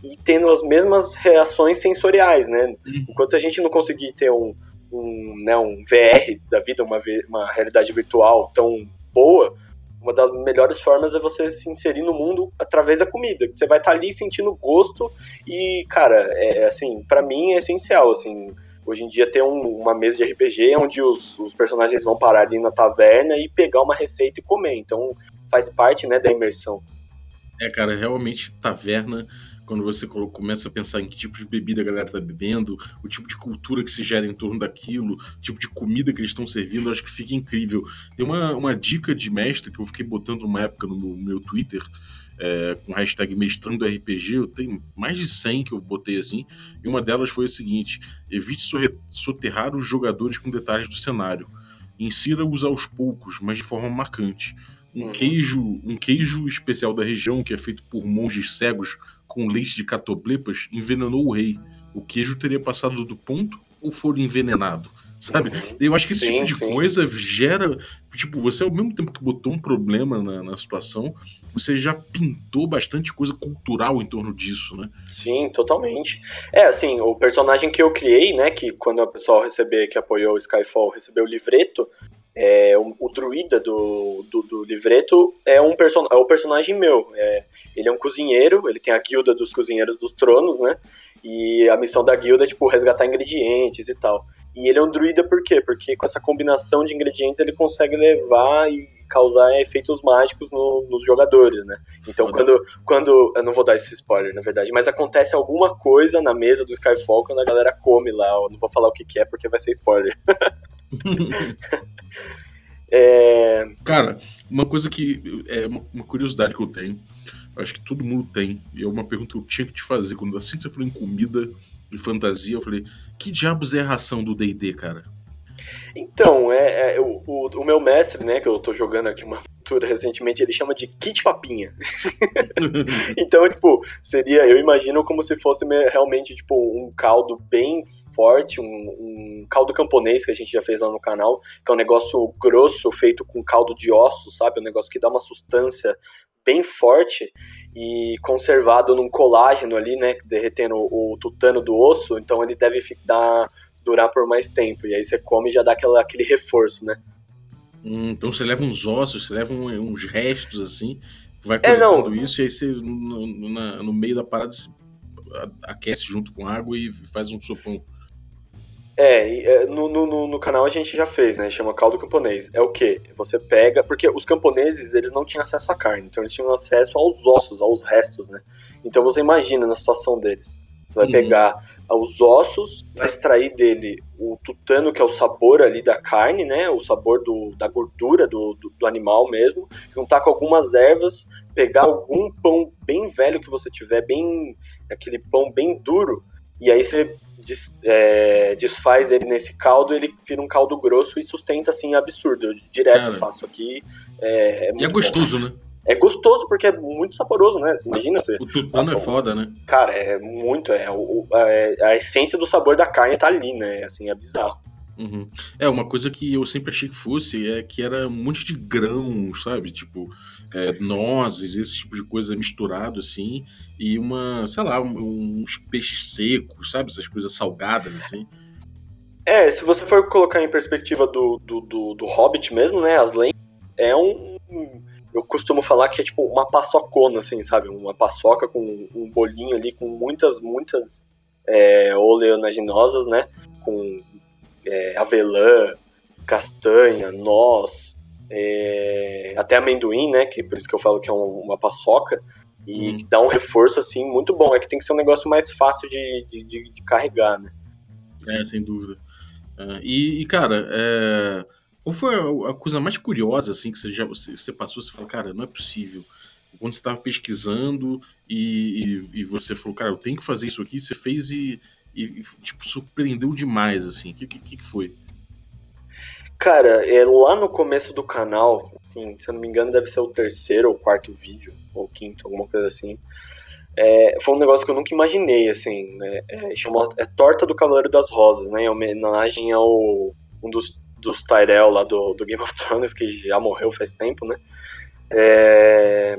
e 0.02 0.16
tendo 0.16 0.48
as 0.48 0.62
mesmas 0.62 1.14
reações 1.14 1.76
sensoriais, 1.76 2.48
né? 2.48 2.74
Uhum. 2.84 3.06
Enquanto 3.10 3.36
a 3.36 3.38
gente 3.38 3.60
não 3.60 3.70
conseguir 3.70 4.12
ter 4.12 4.30
um, 4.30 4.54
um, 4.92 5.34
né, 5.44 5.56
um 5.56 5.82
VR 5.82 6.38
da 6.50 6.60
vida, 6.60 6.84
uma, 6.84 7.00
uma 7.28 7.50
realidade 7.52 7.92
virtual 7.92 8.50
tão 8.54 8.88
boa, 9.12 9.54
uma 10.00 10.14
das 10.14 10.30
melhores 10.44 10.80
formas 10.80 11.14
é 11.14 11.18
você 11.18 11.50
se 11.50 11.70
inserir 11.70 12.02
no 12.02 12.14
mundo 12.14 12.52
através 12.58 12.98
da 12.98 13.06
comida. 13.06 13.46
Você 13.52 13.66
vai 13.66 13.78
estar 13.78 13.90
tá 13.90 13.96
ali 13.96 14.12
sentindo 14.12 14.54
gosto 14.54 15.12
e, 15.46 15.84
cara, 15.88 16.16
é, 16.32 16.62
é 16.62 16.64
assim, 16.66 17.04
para 17.06 17.22
mim 17.22 17.52
é 17.52 17.58
essencial, 17.58 18.10
assim, 18.10 18.54
hoje 18.86 19.04
em 19.04 19.08
dia 19.08 19.30
ter 19.30 19.42
um, 19.42 19.60
uma 19.60 19.94
mesa 19.94 20.18
de 20.18 20.32
RPG 20.32 20.76
onde 20.76 21.02
os, 21.02 21.38
os, 21.38 21.52
personagens 21.52 22.02
vão 22.02 22.18
parar 22.18 22.42
ali 22.42 22.58
na 22.58 22.70
taverna 22.70 23.36
e 23.36 23.48
pegar 23.48 23.82
uma 23.82 23.94
receita 23.94 24.40
e 24.40 24.42
comer. 24.42 24.74
Então 24.74 25.14
faz 25.50 25.68
parte, 25.68 26.06
né, 26.06 26.18
da 26.18 26.30
imersão. 26.30 26.82
É, 27.60 27.68
cara, 27.68 27.94
realmente 27.94 28.52
taverna 28.60 29.26
quando 29.70 29.84
você 29.84 30.04
começa 30.04 30.66
a 30.66 30.70
pensar 30.72 31.00
em 31.00 31.08
que 31.08 31.16
tipo 31.16 31.38
de 31.38 31.44
bebida 31.44 31.80
a 31.80 31.84
galera 31.84 32.06
está 32.06 32.20
bebendo, 32.20 32.76
o 33.04 33.08
tipo 33.08 33.28
de 33.28 33.36
cultura 33.36 33.84
que 33.84 33.90
se 33.92 34.02
gera 34.02 34.26
em 34.26 34.34
torno 34.34 34.58
daquilo, 34.58 35.14
o 35.14 35.40
tipo 35.40 35.60
de 35.60 35.68
comida 35.68 36.12
que 36.12 36.20
eles 36.20 36.32
estão 36.32 36.44
servindo, 36.44 36.88
eu 36.88 36.92
acho 36.92 37.04
que 37.04 37.10
fica 37.10 37.36
incrível. 37.36 37.84
Tem 38.16 38.26
uma, 38.26 38.52
uma 38.56 38.74
dica 38.74 39.14
de 39.14 39.30
mestre 39.30 39.70
que 39.70 39.78
eu 39.78 39.86
fiquei 39.86 40.04
botando 40.04 40.42
uma 40.42 40.62
época 40.62 40.88
no 40.88 40.98
meu, 40.98 41.16
meu 41.16 41.40
Twitter, 41.40 41.80
é, 42.36 42.78
com 42.84 42.92
hashtag 42.94 43.36
mestrando 43.36 43.86
RPG, 43.86 44.34
eu 44.34 44.48
tenho 44.48 44.82
mais 44.96 45.16
de 45.16 45.28
100 45.28 45.62
que 45.62 45.72
eu 45.72 45.80
botei 45.80 46.18
assim, 46.18 46.44
e 46.82 46.88
uma 46.88 47.00
delas 47.00 47.30
foi 47.30 47.44
a 47.44 47.48
seguinte: 47.48 48.00
evite 48.28 48.68
soterrar 49.08 49.76
os 49.76 49.86
jogadores 49.86 50.36
com 50.36 50.50
detalhes 50.50 50.88
do 50.88 50.96
cenário. 50.96 51.48
Insira-os 51.96 52.64
aos 52.64 52.86
poucos, 52.86 53.38
mas 53.40 53.58
de 53.58 53.62
forma 53.62 53.88
marcante. 53.88 54.56
Um 54.92 55.04
uhum. 55.04 55.12
queijo, 55.12 55.80
um 55.84 55.96
queijo 55.96 56.48
especial 56.48 56.92
da 56.92 57.04
região 57.04 57.44
que 57.44 57.54
é 57.54 57.56
feito 57.56 57.84
por 57.84 58.04
monges 58.04 58.56
cegos 58.56 58.98
com 59.30 59.46
leite 59.46 59.76
de 59.76 59.84
catoblepas 59.84 60.68
envenenou 60.72 61.24
o 61.24 61.32
rei. 61.32 61.56
O 61.94 62.02
queijo 62.02 62.36
teria 62.36 62.58
passado 62.58 63.04
do 63.04 63.16
ponto 63.16 63.58
ou 63.80 63.92
for 63.92 64.18
envenenado? 64.18 64.90
Sabe? 65.20 65.50
Uhum. 65.50 65.76
Eu 65.78 65.94
acho 65.94 66.06
que 66.06 66.14
esse 66.14 66.26
sim, 66.26 66.32
tipo 66.32 66.46
de 66.46 66.54
sim. 66.54 66.74
coisa 66.74 67.06
gera. 67.06 67.78
Tipo, 68.16 68.40
você 68.40 68.64
ao 68.64 68.70
mesmo 68.70 68.94
tempo 68.94 69.12
que 69.12 69.22
botou 69.22 69.52
um 69.52 69.58
problema 69.58 70.20
na, 70.22 70.42
na, 70.42 70.56
situação, 70.56 71.14
você 71.52 71.76
já 71.76 71.94
pintou 71.94 72.66
bastante 72.66 73.12
coisa 73.12 73.34
cultural 73.34 74.00
em 74.00 74.06
torno 74.06 74.34
disso, 74.34 74.74
né? 74.76 74.88
Sim, 75.06 75.50
totalmente. 75.50 76.22
É, 76.54 76.64
assim, 76.64 77.00
o 77.00 77.14
personagem 77.14 77.70
que 77.70 77.82
eu 77.82 77.92
criei, 77.92 78.32
né? 78.32 78.50
Que 78.50 78.72
quando 78.72 79.00
o 79.00 79.06
pessoal 79.06 79.42
receber, 79.42 79.88
que 79.88 79.98
apoiou 79.98 80.34
o 80.34 80.38
Skyfall, 80.38 80.90
recebeu 80.90 81.24
o 81.24 81.28
livreto, 81.28 81.86
É, 82.34 82.78
o, 82.78 82.94
o 83.00 83.08
druida 83.12 83.58
do, 83.58 84.24
do, 84.30 84.42
do, 84.42 84.64
livreto 84.64 85.34
é, 85.44 85.60
um 85.60 85.74
person, 85.74 86.06
é 86.10 86.14
o 86.14 86.26
personagem 86.26 86.78
meu. 86.78 87.08
É, 87.14 87.44
ele 87.76 87.88
é 87.88 87.92
um 87.92 87.98
cozinheiro, 87.98 88.68
ele 88.68 88.78
tem 88.78 88.94
a 88.94 88.98
guilda 88.98 89.34
dos 89.34 89.52
cozinheiros 89.52 89.96
dos 89.96 90.12
tronos, 90.12 90.60
né? 90.60 90.76
E 91.24 91.68
a 91.68 91.76
missão 91.76 92.04
da 92.04 92.14
guilda 92.14 92.44
é, 92.44 92.46
tipo, 92.46 92.68
resgatar 92.68 93.04
ingredientes 93.04 93.88
e 93.88 93.94
tal. 93.94 94.24
E 94.54 94.68
ele 94.68 94.78
é 94.78 94.82
um 94.82 94.90
druida 94.90 95.26
por 95.26 95.42
quê? 95.42 95.60
Porque 95.60 95.96
com 95.96 96.06
essa 96.06 96.20
combinação 96.20 96.84
de 96.84 96.94
ingredientes 96.94 97.40
ele 97.40 97.52
consegue 97.52 97.96
levar 97.96 98.70
e 98.70 98.88
causar 99.08 99.60
efeitos 99.60 100.00
mágicos 100.02 100.50
no, 100.52 100.86
nos 100.88 101.04
jogadores, 101.04 101.66
né? 101.66 101.76
Então 102.06 102.30
quando, 102.30 102.64
quando. 102.84 103.32
Eu 103.34 103.42
não 103.42 103.52
vou 103.52 103.64
dar 103.64 103.74
esse 103.74 103.92
spoiler, 103.92 104.32
na 104.32 104.40
verdade, 104.40 104.70
mas 104.72 104.86
acontece 104.86 105.34
alguma 105.34 105.76
coisa 105.76 106.22
na 106.22 106.32
mesa 106.32 106.64
do 106.64 106.72
Skyfall 106.72 107.24
quando 107.24 107.40
a 107.40 107.44
galera 107.44 107.76
come 107.82 108.12
lá. 108.12 108.28
Eu 108.34 108.48
não 108.50 108.58
vou 108.58 108.70
falar 108.72 108.88
o 108.88 108.92
que, 108.92 109.04
que 109.04 109.18
é 109.18 109.24
porque 109.24 109.48
vai 109.48 109.58
ser 109.58 109.72
spoiler. 109.72 110.16
é... 112.90 113.70
Cara, 113.84 114.18
uma 114.50 114.66
coisa 114.66 114.88
que. 114.88 115.44
É 115.48 115.66
uma 115.66 116.04
curiosidade 116.04 116.54
que 116.54 116.62
eu 116.62 116.66
tenho. 116.66 116.98
Acho 117.56 117.74
que 117.74 117.80
todo 117.80 118.04
mundo 118.04 118.28
tem. 118.32 118.60
E 118.74 118.82
é 118.82 118.86
uma 118.86 119.04
pergunta 119.04 119.32
que 119.32 119.38
eu 119.38 119.42
tinha 119.42 119.66
que 119.66 119.72
te 119.72 119.82
fazer. 119.82 120.14
Quando 120.14 120.36
assim 120.36 120.56
que 120.56 120.62
você 120.62 120.70
falou 120.70 120.86
em 120.86 120.90
comida 120.90 121.48
e 121.90 121.98
fantasia, 121.98 122.54
eu 122.54 122.62
falei: 122.62 122.84
que 123.18 123.30
diabos 123.30 123.74
é 123.74 123.80
a 123.80 123.84
ração 123.84 124.22
do 124.22 124.34
DD, 124.34 124.74
cara? 124.74 125.04
Então, 125.94 126.52
é, 126.52 126.96
é 126.96 127.00
o, 127.00 127.22
o, 127.26 127.48
o, 127.48 127.64
meu 127.64 127.80
mestre, 127.80 128.24
né, 128.24 128.40
que 128.40 128.48
eu 128.48 128.58
tô 128.58 128.72
jogando 128.72 129.08
aqui 129.08 129.24
uma 129.24 129.38
aventura 129.38 129.86
recentemente, 129.86 130.42
ele 130.42 130.52
chama 130.52 130.74
de 130.74 130.86
kit 130.86 131.22
papinha. 131.22 131.74
então, 133.18 133.48
tipo, 133.48 133.80
seria, 134.02 134.46
eu 134.46 134.58
imagino 134.58 135.04
como 135.04 135.22
se 135.22 135.38
fosse 135.38 135.66
realmente, 135.90 136.34
tipo, 136.34 136.54
um 136.54 136.92
caldo 136.92 137.40
bem 137.50 137.84
forte, 138.14 138.60
um, 138.60 138.64
um, 138.64 139.46
caldo 139.48 139.72
camponês 139.72 140.24
que 140.24 140.30
a 140.30 140.34
gente 140.34 140.50
já 140.50 140.62
fez 140.62 140.80
lá 140.80 140.90
no 140.90 141.00
canal, 141.00 141.40
que 141.40 141.70
é 141.70 141.72
um 141.72 141.76
negócio 141.76 142.34
grosso, 142.40 142.90
feito 142.92 143.24
com 143.24 143.42
caldo 143.42 143.74
de 143.74 143.92
ossos, 143.92 144.36
sabe? 144.36 144.60
Um 144.60 144.64
negócio 144.64 144.90
que 144.90 145.00
dá 145.00 145.08
uma 145.08 145.20
sustância 145.20 145.96
bem 146.44 146.62
forte 146.62 147.30
e 147.74 148.16
conservado 148.22 148.96
num 148.96 149.08
colágeno 149.08 149.76
ali, 149.76 149.96
né, 149.96 150.14
derretendo 150.24 150.74
o, 150.74 151.14
o 151.14 151.18
tutano 151.18 151.60
do 151.60 151.76
osso, 151.76 152.18
então 152.18 152.42
ele 152.42 152.54
deve 152.54 152.80
dar 153.04 153.46
durar 153.84 154.10
por 154.10 154.26
mais 154.26 154.50
tempo. 154.50 154.86
E 154.86 154.94
aí 154.94 155.02
você 155.02 155.18
come 155.18 155.48
e 155.48 155.52
já 155.52 155.62
dá 155.62 155.72
aquela, 155.72 156.00
aquele 156.00 156.24
reforço, 156.24 156.84
né? 156.84 156.96
Hum, 157.84 158.10
então 158.10 158.32
você 158.32 158.44
leva 158.44 158.62
uns 158.62 158.86
ossos, 158.86 159.26
você 159.26 159.34
leva 159.34 159.54
um, 159.54 159.92
uns 159.92 160.04
restos 160.04 160.60
assim, 160.60 161.00
vai 161.42 161.58
coletando 161.58 162.14
é, 162.14 162.18
isso 162.18 162.40
e 162.40 162.44
aí 162.44 162.50
você 162.50 162.66
no, 162.66 163.26
no, 163.26 163.82
no 163.82 163.92
meio 163.92 164.14
da 164.14 164.24
parada 164.24 164.54
aquece 165.62 166.04
junto 166.04 166.32
com 166.32 166.46
água 166.46 166.76
e 166.76 166.92
faz 166.92 167.30
um 167.30 167.40
sopão. 167.40 167.82
É, 169.02 169.62
é 169.62 169.66
no, 169.66 169.88
no, 169.88 170.28
no, 170.28 170.38
canal 170.38 170.66
a 170.66 170.68
gente 170.68 170.94
já 170.94 171.06
fez, 171.06 171.38
né? 171.38 171.48
Chama 171.48 171.72
caldo 171.72 171.96
camponês. 171.96 172.50
É 172.52 172.60
o 172.60 172.68
que? 172.68 173.00
Você 173.16 173.38
pega. 173.38 173.82
Porque 173.82 174.06
os 174.10 174.26
camponeses, 174.26 174.92
eles 174.92 175.10
não 175.10 175.24
tinham 175.24 175.40
acesso 175.40 175.72
à 175.72 175.74
carne, 175.74 176.06
então 176.06 176.22
eles 176.22 176.34
tinham 176.34 176.52
acesso 176.52 176.98
aos 176.98 177.24
ossos, 177.26 177.62
aos 177.62 177.82
restos, 177.82 178.28
né? 178.28 178.42
Então 178.84 179.02
você 179.02 179.20
imagina 179.20 179.66
na 179.66 179.74
situação 179.74 180.20
deles. 180.20 180.58
Você 180.90 180.94
vai 180.94 181.06
uhum. 181.06 181.12
pegar 181.12 181.64
os 181.88 182.20
ossos, 182.20 182.84
vai 182.94 183.06
extrair 183.06 183.54
dele 183.54 183.96
o 184.18 184.36
tutano, 184.44 184.92
que 184.92 185.00
é 185.00 185.04
o 185.04 185.08
sabor 185.08 185.62
ali 185.62 185.80
da 185.80 185.96
carne, 185.96 186.44
né? 186.44 186.68
O 186.68 186.80
sabor 186.80 187.22
do, 187.22 187.54
da 187.56 187.68
gordura 187.68 188.28
do, 188.28 188.54
do, 188.60 188.70
do 188.78 188.86
animal 188.86 189.30
mesmo. 189.30 189.66
Juntar 189.94 190.20
com 190.20 190.28
algumas 190.28 190.74
ervas, 190.74 191.26
pegar 191.54 191.84
algum 191.84 192.30
pão 192.30 192.70
bem 192.84 193.08
velho 193.08 193.40
que 193.40 193.48
você 193.48 193.70
tiver, 193.70 194.04
bem 194.04 194.54
aquele 194.90 195.18
pão 195.18 195.50
bem 195.50 195.78
duro, 195.78 196.22
e 196.60 196.70
aí 196.70 196.84
você 196.84 197.16
des, 197.40 197.80
é, 197.84 198.54
desfaz 198.54 199.10
ele 199.10 199.24
nesse 199.24 199.56
caldo, 199.56 199.94
ele 199.94 200.14
vira 200.26 200.40
um 200.40 200.48
caldo 200.48 200.76
grosso 200.78 201.18
e 201.18 201.22
sustenta 201.22 201.70
assim 201.70 201.94
absurdo. 201.94 202.46
Eu 202.46 202.54
direto 202.70 203.06
Cara. 203.06 203.18
faço 203.18 203.44
aqui. 203.44 203.82
É, 204.20 204.68
é 204.68 204.72
e 204.76 204.84
é 204.84 204.88
gostoso, 204.88 205.38
bom. 205.38 205.46
né? 205.46 205.52
É 205.86 205.94
gostoso 205.94 206.46
porque 206.46 206.66
é 206.66 206.76
muito 206.76 207.16
saboroso, 207.16 207.58
né? 207.58 207.72
Imagina 207.86 208.20
você. 208.20 208.36
O 208.38 208.46
tutano 208.46 208.92
é 208.92 209.00
foda, 209.00 209.34
né? 209.34 209.50
Cara, 209.66 209.92
é 209.92 210.18
muito. 210.18 210.72
É, 210.72 210.90
o, 210.90 211.26
a, 211.32 211.86
a, 211.88 211.96
essência 211.96 212.38
do 212.38 212.46
sabor 212.46 212.76
da 212.76 212.86
carne 212.86 213.16
tá 213.16 213.26
ali, 213.26 213.54
né? 213.54 213.82
Assim, 213.82 214.10
é 214.10 214.14
bizarro. 214.14 214.58
Uhum. 215.00 215.30
É, 215.58 215.66
uma 215.66 215.88
coisa 215.88 216.10
que 216.10 216.34
eu 216.34 216.44
sempre 216.44 216.70
achei 216.70 216.86
que 216.86 216.94
fosse 216.94 217.48
é 217.50 217.62
que 217.62 217.80
era 217.80 218.06
um 218.06 218.10
monte 218.10 218.44
de 218.44 218.52
grãos, 218.52 219.42
sabe? 219.42 219.70
Tipo, 219.70 220.10
é, 220.54 220.72
nozes, 220.78 221.56
esse 221.56 221.74
tipo 221.74 221.96
de 221.96 222.02
coisa 222.02 222.36
misturado 222.36 223.00
assim, 223.00 223.46
e 223.78 223.98
uma, 223.98 224.46
sei 224.46 224.62
lá, 224.62 224.78
um, 224.78 225.40
uns 225.42 225.56
peixes 225.56 226.10
secos, 226.10 226.70
sabe? 226.70 226.92
Essas 226.92 227.08
coisas 227.08 227.32
salgadas 227.32 227.96
assim. 227.96 228.26
É, 229.24 229.50
se 229.50 229.64
você 229.64 229.86
for 229.86 230.06
colocar 230.10 230.42
em 230.42 230.50
perspectiva 230.50 231.06
do, 231.06 231.40
do, 231.42 231.62
do, 231.62 231.94
do 231.94 232.06
Hobbit 232.06 232.52
mesmo, 232.52 232.82
né? 232.82 232.98
As 232.98 233.12
lendas, 233.12 233.40
é 233.78 233.96
um 233.96 234.38
eu 235.14 235.24
costumo 235.24 235.62
falar 235.62 235.88
que 235.88 236.00
é 236.02 236.04
tipo 236.04 236.22
uma 236.22 236.48
paçocona, 236.50 237.20
assim, 237.20 237.42
sabe? 237.42 237.68
Uma 237.68 237.94
paçoca 237.94 238.46
com 238.46 238.88
um 238.94 239.10
bolinho 239.10 239.56
ali 239.56 239.72
com 239.72 239.88
muitas, 239.88 240.40
muitas 240.40 241.06
é, 241.48 241.96
oleaginosas, 241.96 243.06
né? 243.06 243.26
Com 243.64 244.02
é, 244.66 244.96
avelã, 244.96 245.74
castanha, 246.26 247.10
noz, 247.10 247.96
é, 248.30 249.34
até 249.36 249.56
amendoim, 249.56 250.10
né? 250.10 250.26
Que 250.26 250.42
por 250.42 250.58
isso 250.58 250.68
que 250.68 250.74
eu 250.74 250.78
falo 250.78 251.00
que 251.00 251.10
é 251.10 251.12
um, 251.12 251.40
uma 251.44 251.58
paçoca. 251.58 252.22
E 252.66 252.90
hum. 252.90 252.96
que 252.98 253.04
dá 253.06 253.20
um 253.20 253.26
reforço, 253.26 253.80
assim, 253.80 254.04
muito 254.04 254.36
bom. 254.36 254.54
É 254.54 254.58
que 254.58 254.68
tem 254.68 254.78
que 254.78 254.84
ser 254.84 254.92
um 254.92 254.96
negócio 254.96 255.28
mais 255.28 255.50
fácil 255.52 255.88
de, 255.88 256.26
de, 256.30 256.44
de, 256.44 256.70
de 256.70 256.82
carregar, 256.82 257.38
né? 257.38 257.50
É, 258.28 258.44
sem 258.44 258.62
dúvida. 258.62 258.98
Uh, 259.58 259.80
e, 259.82 260.20
e, 260.20 260.26
cara, 260.26 260.68
é 260.70 261.44
qual 261.82 261.94
foi 261.94 262.14
a, 262.14 262.50
a, 262.50 262.54
coisa 262.54 262.80
mais 262.80 262.96
curiosa 262.96 263.52
assim 263.52 263.72
que 263.72 263.78
você 263.78 263.90
já 263.90 264.04
você, 264.04 264.36
você 264.36 264.52
passou? 264.52 264.82
Você 264.82 264.90
falou, 264.90 265.06
cara, 265.06 265.32
não 265.32 265.44
é 265.44 265.46
possível. 265.46 266.04
Quando 266.58 266.72
você 266.72 266.80
estava 266.80 266.96
pesquisando 266.98 268.00
e, 268.28 269.04
e, 269.14 269.20
e, 269.20 269.24
você 269.24 269.54
falou, 269.54 269.74
cara, 269.74 269.90
eu 269.90 269.96
tenho 269.96 270.16
que 270.16 270.24
fazer 270.24 270.48
isso 270.48 270.60
aqui, 270.60 270.80
você 270.80 270.94
fez 270.94 271.30
e, 271.30 271.60
e 271.94 272.22
tipo, 272.42 272.66
surpreendeu 272.66 273.34
demais, 273.34 273.86
assim. 273.86 274.10
O 274.10 274.14
que, 274.14 274.26
que, 274.26 274.56
que 274.56 274.64
foi? 274.64 274.94
Cara, 276.38 276.88
é, 276.88 277.04
lá 277.04 277.36
no 277.36 277.48
começo 277.48 277.94
do 277.94 278.02
canal, 278.02 278.72
assim, 278.88 279.16
se 279.18 279.28
eu 279.28 279.34
não 279.34 279.40
me 279.40 279.48
engano, 279.48 279.72
deve 279.72 279.86
ser 279.86 280.00
o 280.00 280.08
terceiro 280.08 280.68
ou 280.68 280.74
quarto 280.74 281.12
vídeo, 281.12 281.54
ou 281.74 281.88
quinto, 281.88 282.26
alguma 282.26 282.48
coisa 282.48 282.66
assim. 282.66 282.98
É, 283.76 284.16
foi 284.20 284.34
um 284.34 284.38
negócio 284.38 284.64
que 284.64 284.72
eu 284.72 284.74
nunca 284.74 284.94
imaginei, 284.94 285.48
assim, 285.48 285.96
né? 285.96 286.22
É, 286.30 286.52
é 286.98 287.06
Torta 287.16 287.46
do 287.46 287.54
Cavaleiro 287.54 287.90
das 287.90 288.10
Rosas, 288.10 288.50
né? 288.50 288.62
Em 288.62 288.68
homenagem 288.68 289.52
ao 289.52 290.14
um 290.42 290.48
dos 290.50 290.80
dos 291.00 291.22
Tyrell 291.22 291.70
lá 291.70 291.82
do, 291.82 292.14
do 292.14 292.26
Game 292.26 292.42
of 292.42 292.54
Thrones, 292.54 292.92
que 292.92 293.06
já 293.26 293.40
morreu 293.40 293.72
faz 293.72 293.96
tempo, 293.96 294.26
né? 294.26 294.36
É, 295.10 296.18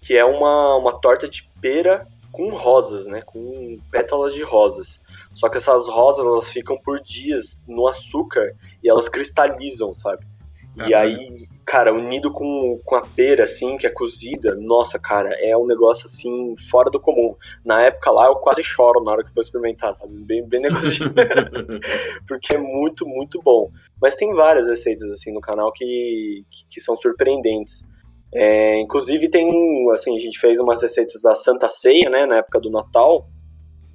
que 0.00 0.16
é 0.16 0.24
uma, 0.24 0.76
uma 0.76 0.92
torta 0.92 1.28
de 1.28 1.48
pera 1.60 2.06
com 2.32 2.48
rosas, 2.48 3.06
né? 3.06 3.22
Com 3.22 3.78
pétalas 3.90 4.34
de 4.34 4.42
rosas. 4.42 5.04
Só 5.34 5.48
que 5.48 5.58
essas 5.58 5.86
rosas 5.86 6.26
elas 6.26 6.48
ficam 6.48 6.76
por 6.76 7.00
dias 7.00 7.60
no 7.68 7.86
açúcar 7.86 8.54
e 8.82 8.88
elas 8.88 9.08
cristalizam, 9.08 9.94
sabe? 9.94 10.26
E 10.86 10.94
aí, 10.94 11.46
cara, 11.66 11.92
unido 11.92 12.32
com, 12.32 12.80
com 12.82 12.94
a 12.96 13.02
pera, 13.02 13.44
assim, 13.44 13.76
que 13.76 13.86
é 13.86 13.90
cozida, 13.90 14.56
nossa, 14.56 14.98
cara, 14.98 15.28
é 15.38 15.54
um 15.54 15.66
negócio, 15.66 16.06
assim, 16.06 16.54
fora 16.70 16.90
do 16.90 16.98
comum. 16.98 17.36
Na 17.62 17.82
época 17.82 18.10
lá, 18.10 18.26
eu 18.28 18.36
quase 18.36 18.64
choro 18.64 19.04
na 19.04 19.12
hora 19.12 19.22
que 19.22 19.34
for 19.34 19.42
experimentar, 19.42 19.92
sabe? 19.94 20.14
Bem, 20.14 20.42
bem 20.48 20.62
negocinho. 20.62 21.12
Porque 22.26 22.54
é 22.54 22.58
muito, 22.58 23.06
muito 23.06 23.40
bom. 23.42 23.70
Mas 24.00 24.14
tem 24.14 24.34
várias 24.34 24.66
receitas, 24.66 25.10
assim, 25.10 25.32
no 25.32 25.42
canal 25.42 25.70
que, 25.72 26.44
que, 26.50 26.66
que 26.70 26.80
são 26.80 26.96
surpreendentes. 26.96 27.86
É, 28.34 28.78
inclusive 28.80 29.28
tem, 29.28 29.46
assim, 29.90 30.16
a 30.16 30.20
gente 30.20 30.38
fez 30.38 30.58
umas 30.58 30.80
receitas 30.80 31.20
da 31.22 31.34
Santa 31.34 31.68
Ceia, 31.68 32.08
né, 32.08 32.24
na 32.24 32.36
época 32.36 32.60
do 32.60 32.70
Natal, 32.70 33.28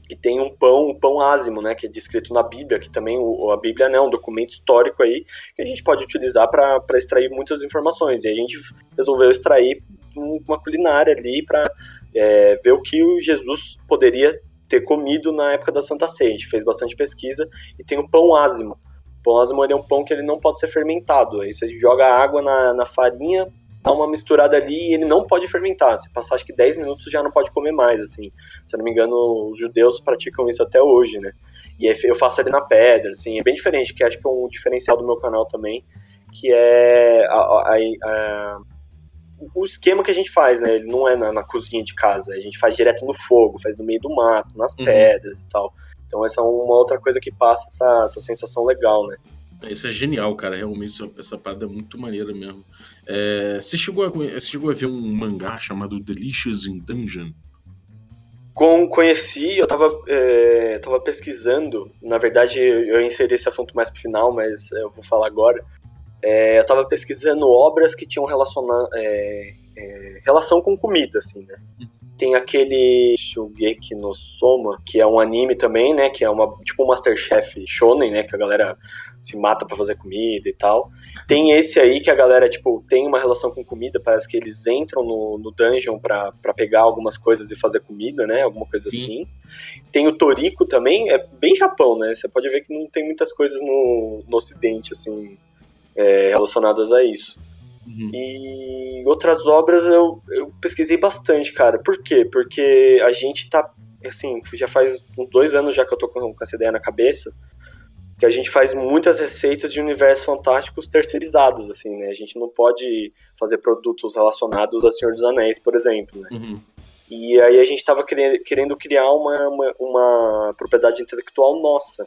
e 0.10 0.15
tem 0.15 0.39
um 0.39 0.50
pão, 0.50 0.89
um 0.89 0.95
pão 0.97 1.19
ázimo, 1.19 1.62
né, 1.62 1.76
que 1.76 1.86
é 1.86 1.89
descrito 1.89 2.34
na 2.34 2.43
Bíblia, 2.43 2.80
que 2.80 2.89
também 2.89 3.17
o, 3.19 3.52
a 3.52 3.60
Bíblia 3.60 3.89
né, 3.89 3.97
é 3.97 4.02
um 4.02 4.10
documento 4.10 4.52
histórico 4.52 5.04
aí 5.04 5.26
que 5.56 5.62
a 5.62 5.65
gente 5.65 5.84
pode 5.84 6.04
utilizar 6.04 6.50
para 6.50 6.82
extrair 6.95 7.30
muitas 7.30 7.62
informações. 7.62 8.23
E 8.23 8.30
a 8.30 8.34
gente 8.34 8.58
resolveu 8.95 9.30
extrair 9.30 9.84
uma 10.15 10.60
culinária 10.62 11.13
ali 11.13 11.43
para 11.45 11.71
é, 12.15 12.60
ver 12.63 12.71
o 12.71 12.82
que 12.82 13.04
o 13.04 13.21
Jesus 13.21 13.78
poderia 13.88 14.39
ter 14.67 14.82
comido 14.82 15.32
na 15.32 15.54
época 15.54 15.71
da 15.71 15.82
Santa 15.82 16.08
Ceia. 16.08 16.30
A 16.30 16.32
gente 16.32 16.47
fez 16.47 16.63
bastante 16.63 16.95
pesquisa 16.95 17.47
e 17.78 17.84
tem 17.84 17.97
o 17.97 18.10
pão 18.10 18.36
ázimo. 18.36 18.78
O 19.19 19.23
pão 19.23 19.39
ázimo 19.39 19.63
é 19.63 19.76
um 19.76 19.84
pão 19.84 20.04
que 20.04 20.13
ele 20.13 20.23
não 20.23 20.39
pode 20.39 20.60
ser 20.60 20.67
fermentado. 20.67 21.41
Aí 21.41 21.54
você 21.54 21.67
joga 21.78 22.06
água 22.06 22.41
na, 22.41 22.73
na 22.73 22.86
farinha, 22.86 23.47
dá 23.88 23.93
uma 23.93 24.10
misturada 24.10 24.58
ali 24.58 24.89
e 24.89 24.93
ele 24.95 25.06
não 25.06 25.26
pode 25.26 25.47
fermentar. 25.47 25.97
Se 25.97 26.12
passar 26.12 26.36
acho 26.36 26.45
que 26.45 26.54
10 26.54 26.76
minutos 26.76 27.10
já 27.10 27.23
não 27.23 27.32
pode 27.32 27.52
comer 27.52 27.71
mais, 27.71 28.02
assim. 28.02 28.32
Se 28.65 28.76
eu 28.76 28.80
não 28.80 28.84
me 28.84 28.91
engano, 28.91 29.50
os 29.50 29.58
judeus 29.58 30.02
praticam 30.02 30.50
isso 30.50 30.62
até 30.62 30.82
hoje, 30.82 31.19
né? 31.19 31.32
E 31.80 31.88
eu 32.06 32.15
faço 32.15 32.41
ali 32.41 32.50
na 32.50 32.62
pedra, 32.62 33.12
assim, 33.12 33.39
é 33.39 33.43
bem 33.43 33.54
diferente, 33.54 33.93
que 33.93 34.04
acho 34.04 34.19
que 34.19 34.28
é 34.28 34.30
um 34.30 34.47
diferencial 34.50 34.97
do 34.97 35.06
meu 35.06 35.15
canal 35.17 35.45
também, 35.45 35.86
que 36.34 36.52
é 36.52 37.26
a, 37.28 37.36
a, 37.36 37.78
a, 38.04 38.60
o 39.56 39.63
esquema 39.63 40.04
que 40.04 40.12
a 40.12 40.13
gente 40.13 40.32
faz, 40.32 40.60
né? 40.60 40.76
Ele 40.76 40.88
não 40.88 41.08
é 41.08 41.15
na, 41.15 41.32
na, 41.32 41.43
cozinha 41.43 41.84
de 41.84 41.93
casa, 41.93 42.34
a 42.34 42.39
gente 42.39 42.58
faz 42.58 42.76
direto 42.76 43.06
no 43.06 43.13
fogo, 43.13 43.62
faz 43.62 43.78
no 43.78 43.86
meio 43.86 44.02
do 44.02 44.13
mato, 44.13 44.50
nas 44.58 44.73
uhum. 44.78 44.86
pedras 44.86 45.41
e 45.43 45.47
tal. 45.47 45.71
Então 46.08 46.26
essa 46.26 46.41
é 46.41 46.43
uma 46.43 46.76
outra 46.76 47.00
coisa 47.00 47.19
que 47.19 47.32
passa 47.32 47.65
essa, 47.67 48.04
essa 48.04 48.19
sensação 48.19 48.65
legal, 48.65 49.06
né? 49.08 49.15
É, 49.62 49.72
isso 49.72 49.88
é 49.88 49.91
genial, 49.91 50.36
cara. 50.36 50.56
Realmente, 50.56 50.93
essa, 50.93 51.12
essa 51.20 51.38
parada 51.38 51.65
é 51.65 51.67
muito 51.67 51.98
maneira 51.98 52.34
mesmo. 52.34 52.63
É, 53.06 53.60
você, 53.62 53.78
chegou 53.78 54.06
a, 54.06 54.10
você 54.10 54.41
chegou 54.41 54.70
a 54.70 54.74
ver 54.74 54.86
um 54.86 55.02
mangá 55.15 55.58
chamado 55.58 56.00
Delicious 56.00 56.65
in 56.65 56.80
Dungeon? 56.80 57.32
Com, 58.54 58.89
conheci, 58.89 59.58
eu 59.58 59.67
tava, 59.67 59.88
é, 60.08 60.80
tava 60.80 61.00
pesquisando, 61.00 61.91
na 62.02 62.17
verdade 62.17 62.60
eu 62.60 63.00
inseri 63.00 63.36
esse 63.36 63.48
assunto 63.48 63.76
mais 63.76 63.88
pro 63.88 64.02
final, 64.02 64.34
mas 64.34 64.72
eu 64.72 64.89
vou 64.89 65.04
falar 65.04 65.28
agora. 65.28 65.63
É, 66.24 66.58
eu 66.58 66.65
tava 66.65 66.84
pesquisando 66.88 67.48
obras 67.48 67.93
que 67.93 68.08
tinham 68.08 68.26
relaciona, 68.26 68.89
é, 68.96 69.54
é 69.78 70.22
relação 70.26 70.60
com 70.60 70.76
comida, 70.76 71.20
assim, 71.20 71.46
né? 71.46 71.56
Uhum. 71.80 71.88
Tem 72.17 72.36
aquele 72.36 73.15
Shugeki 73.17 73.95
no 73.95 74.13
Soma, 74.13 74.82
que 74.86 74.99
é 74.99 75.06
um 75.06 75.19
anime 75.19 75.56
também, 75.56 75.93
né? 75.93 76.10
Que 76.10 76.23
é 76.23 76.30
uma, 76.30 76.58
tipo 76.63 76.84
um 76.84 76.88
Masterchef 76.88 77.63
shonen, 77.67 78.12
né? 78.12 78.23
Que 78.23 78.36
a 78.36 78.39
galera 78.39 78.77
se 79.21 79.38
mata 79.38 79.65
para 79.65 79.77
fazer 79.77 79.95
comida 79.95 80.47
e 80.47 80.53
tal. 80.53 80.89
Tem 81.27 81.51
esse 81.51 81.80
aí 81.80 81.99
que 81.99 82.10
a 82.10 82.15
galera, 82.15 82.49
tipo, 82.49 82.84
tem 82.88 83.06
uma 83.08 83.19
relação 83.19 83.51
com 83.51 83.63
comida, 83.63 83.99
parece 83.99 84.27
que 84.27 84.38
eles 84.38 84.65
entram 84.67 85.03
no, 85.03 85.38
no 85.38 85.51
dungeon 85.51 85.99
pra, 85.99 86.32
pegar 86.56 86.82
algumas 86.82 87.17
coisas 87.17 87.51
e 87.51 87.56
fazer 87.56 87.82
comida, 87.82 88.25
né? 88.25 88.41
Alguma 88.41 88.65
coisa 88.65 88.89
Sim. 88.89 88.97
assim. 88.97 89.27
Tem 89.91 90.08
o 90.08 90.17
Toriko 90.17 90.65
também, 90.65 91.10
é 91.10 91.25
bem 91.39 91.56
Japão, 91.56 91.97
né? 91.97 92.13
Você 92.13 92.27
pode 92.27 92.49
ver 92.49 92.62
que 92.62 92.73
não 92.73 92.88
tem 92.88 93.06
muitas 93.06 93.32
coisas 93.34 93.62
no, 93.62 94.23
no 94.27 94.38
ocidente, 94.38 94.93
assim, 94.93 95.38
é, 95.95 96.30
relacionadas 96.30 96.91
a 96.91 97.03
isso. 97.03 97.39
Uhum. 97.88 98.12
E 98.13 99.04
outras 99.06 99.47
obras 99.47 99.86
eu, 99.86 100.21
eu 100.30 100.52
pesquisei 100.62 100.97
bastante, 100.97 101.54
cara. 101.54 101.80
Por 101.80 102.04
quê? 102.04 102.26
Porque 102.26 103.00
a 103.04 103.12
gente 103.12 103.50
tá. 103.50 103.71
Assim, 104.06 104.41
já 104.54 104.67
faz 104.67 105.06
uns 105.17 105.30
dois 105.30 105.56
anos 105.56 105.76
já 105.76 105.86
que 105.86 105.93
eu 105.93 105.97
tô 105.97 106.08
com, 106.08 106.34
com 106.34 106.43
essa 106.43 106.56
ideia 106.56 106.71
na 106.71 106.80
cabeça 106.80 107.34
que 108.19 108.26
a 108.26 108.30
gente 108.30 108.50
faz 108.50 108.73
muitas 108.73 109.19
receitas 109.19 109.71
de 109.71 109.80
universos 109.80 110.26
fantásticos 110.26 110.88
terceirizados, 110.88 111.69
assim, 111.69 111.95
né? 111.97 112.08
A 112.08 112.15
gente 112.15 112.39
não 112.39 112.50
pode 112.50 113.13
fazer 113.39 113.60
produtos 113.60 114.15
relacionados 114.15 114.84
a 114.84 114.91
Senhor 114.91 115.12
dos 115.12 115.23
Anéis, 115.23 115.60
por 115.60 115.76
exemplo, 115.76 116.19
né? 116.21 116.30
Uhum. 116.32 116.60
E 117.10 117.39
aí 117.39 117.60
a 117.60 117.63
gente 117.63 117.78
estava 117.78 118.04
querendo 118.04 118.76
criar 118.76 119.10
uma, 119.13 119.47
uma, 119.47 119.76
uma, 119.80 120.56
propriedade 120.58 121.02
intelectual 121.02 121.62
nossa 121.62 122.06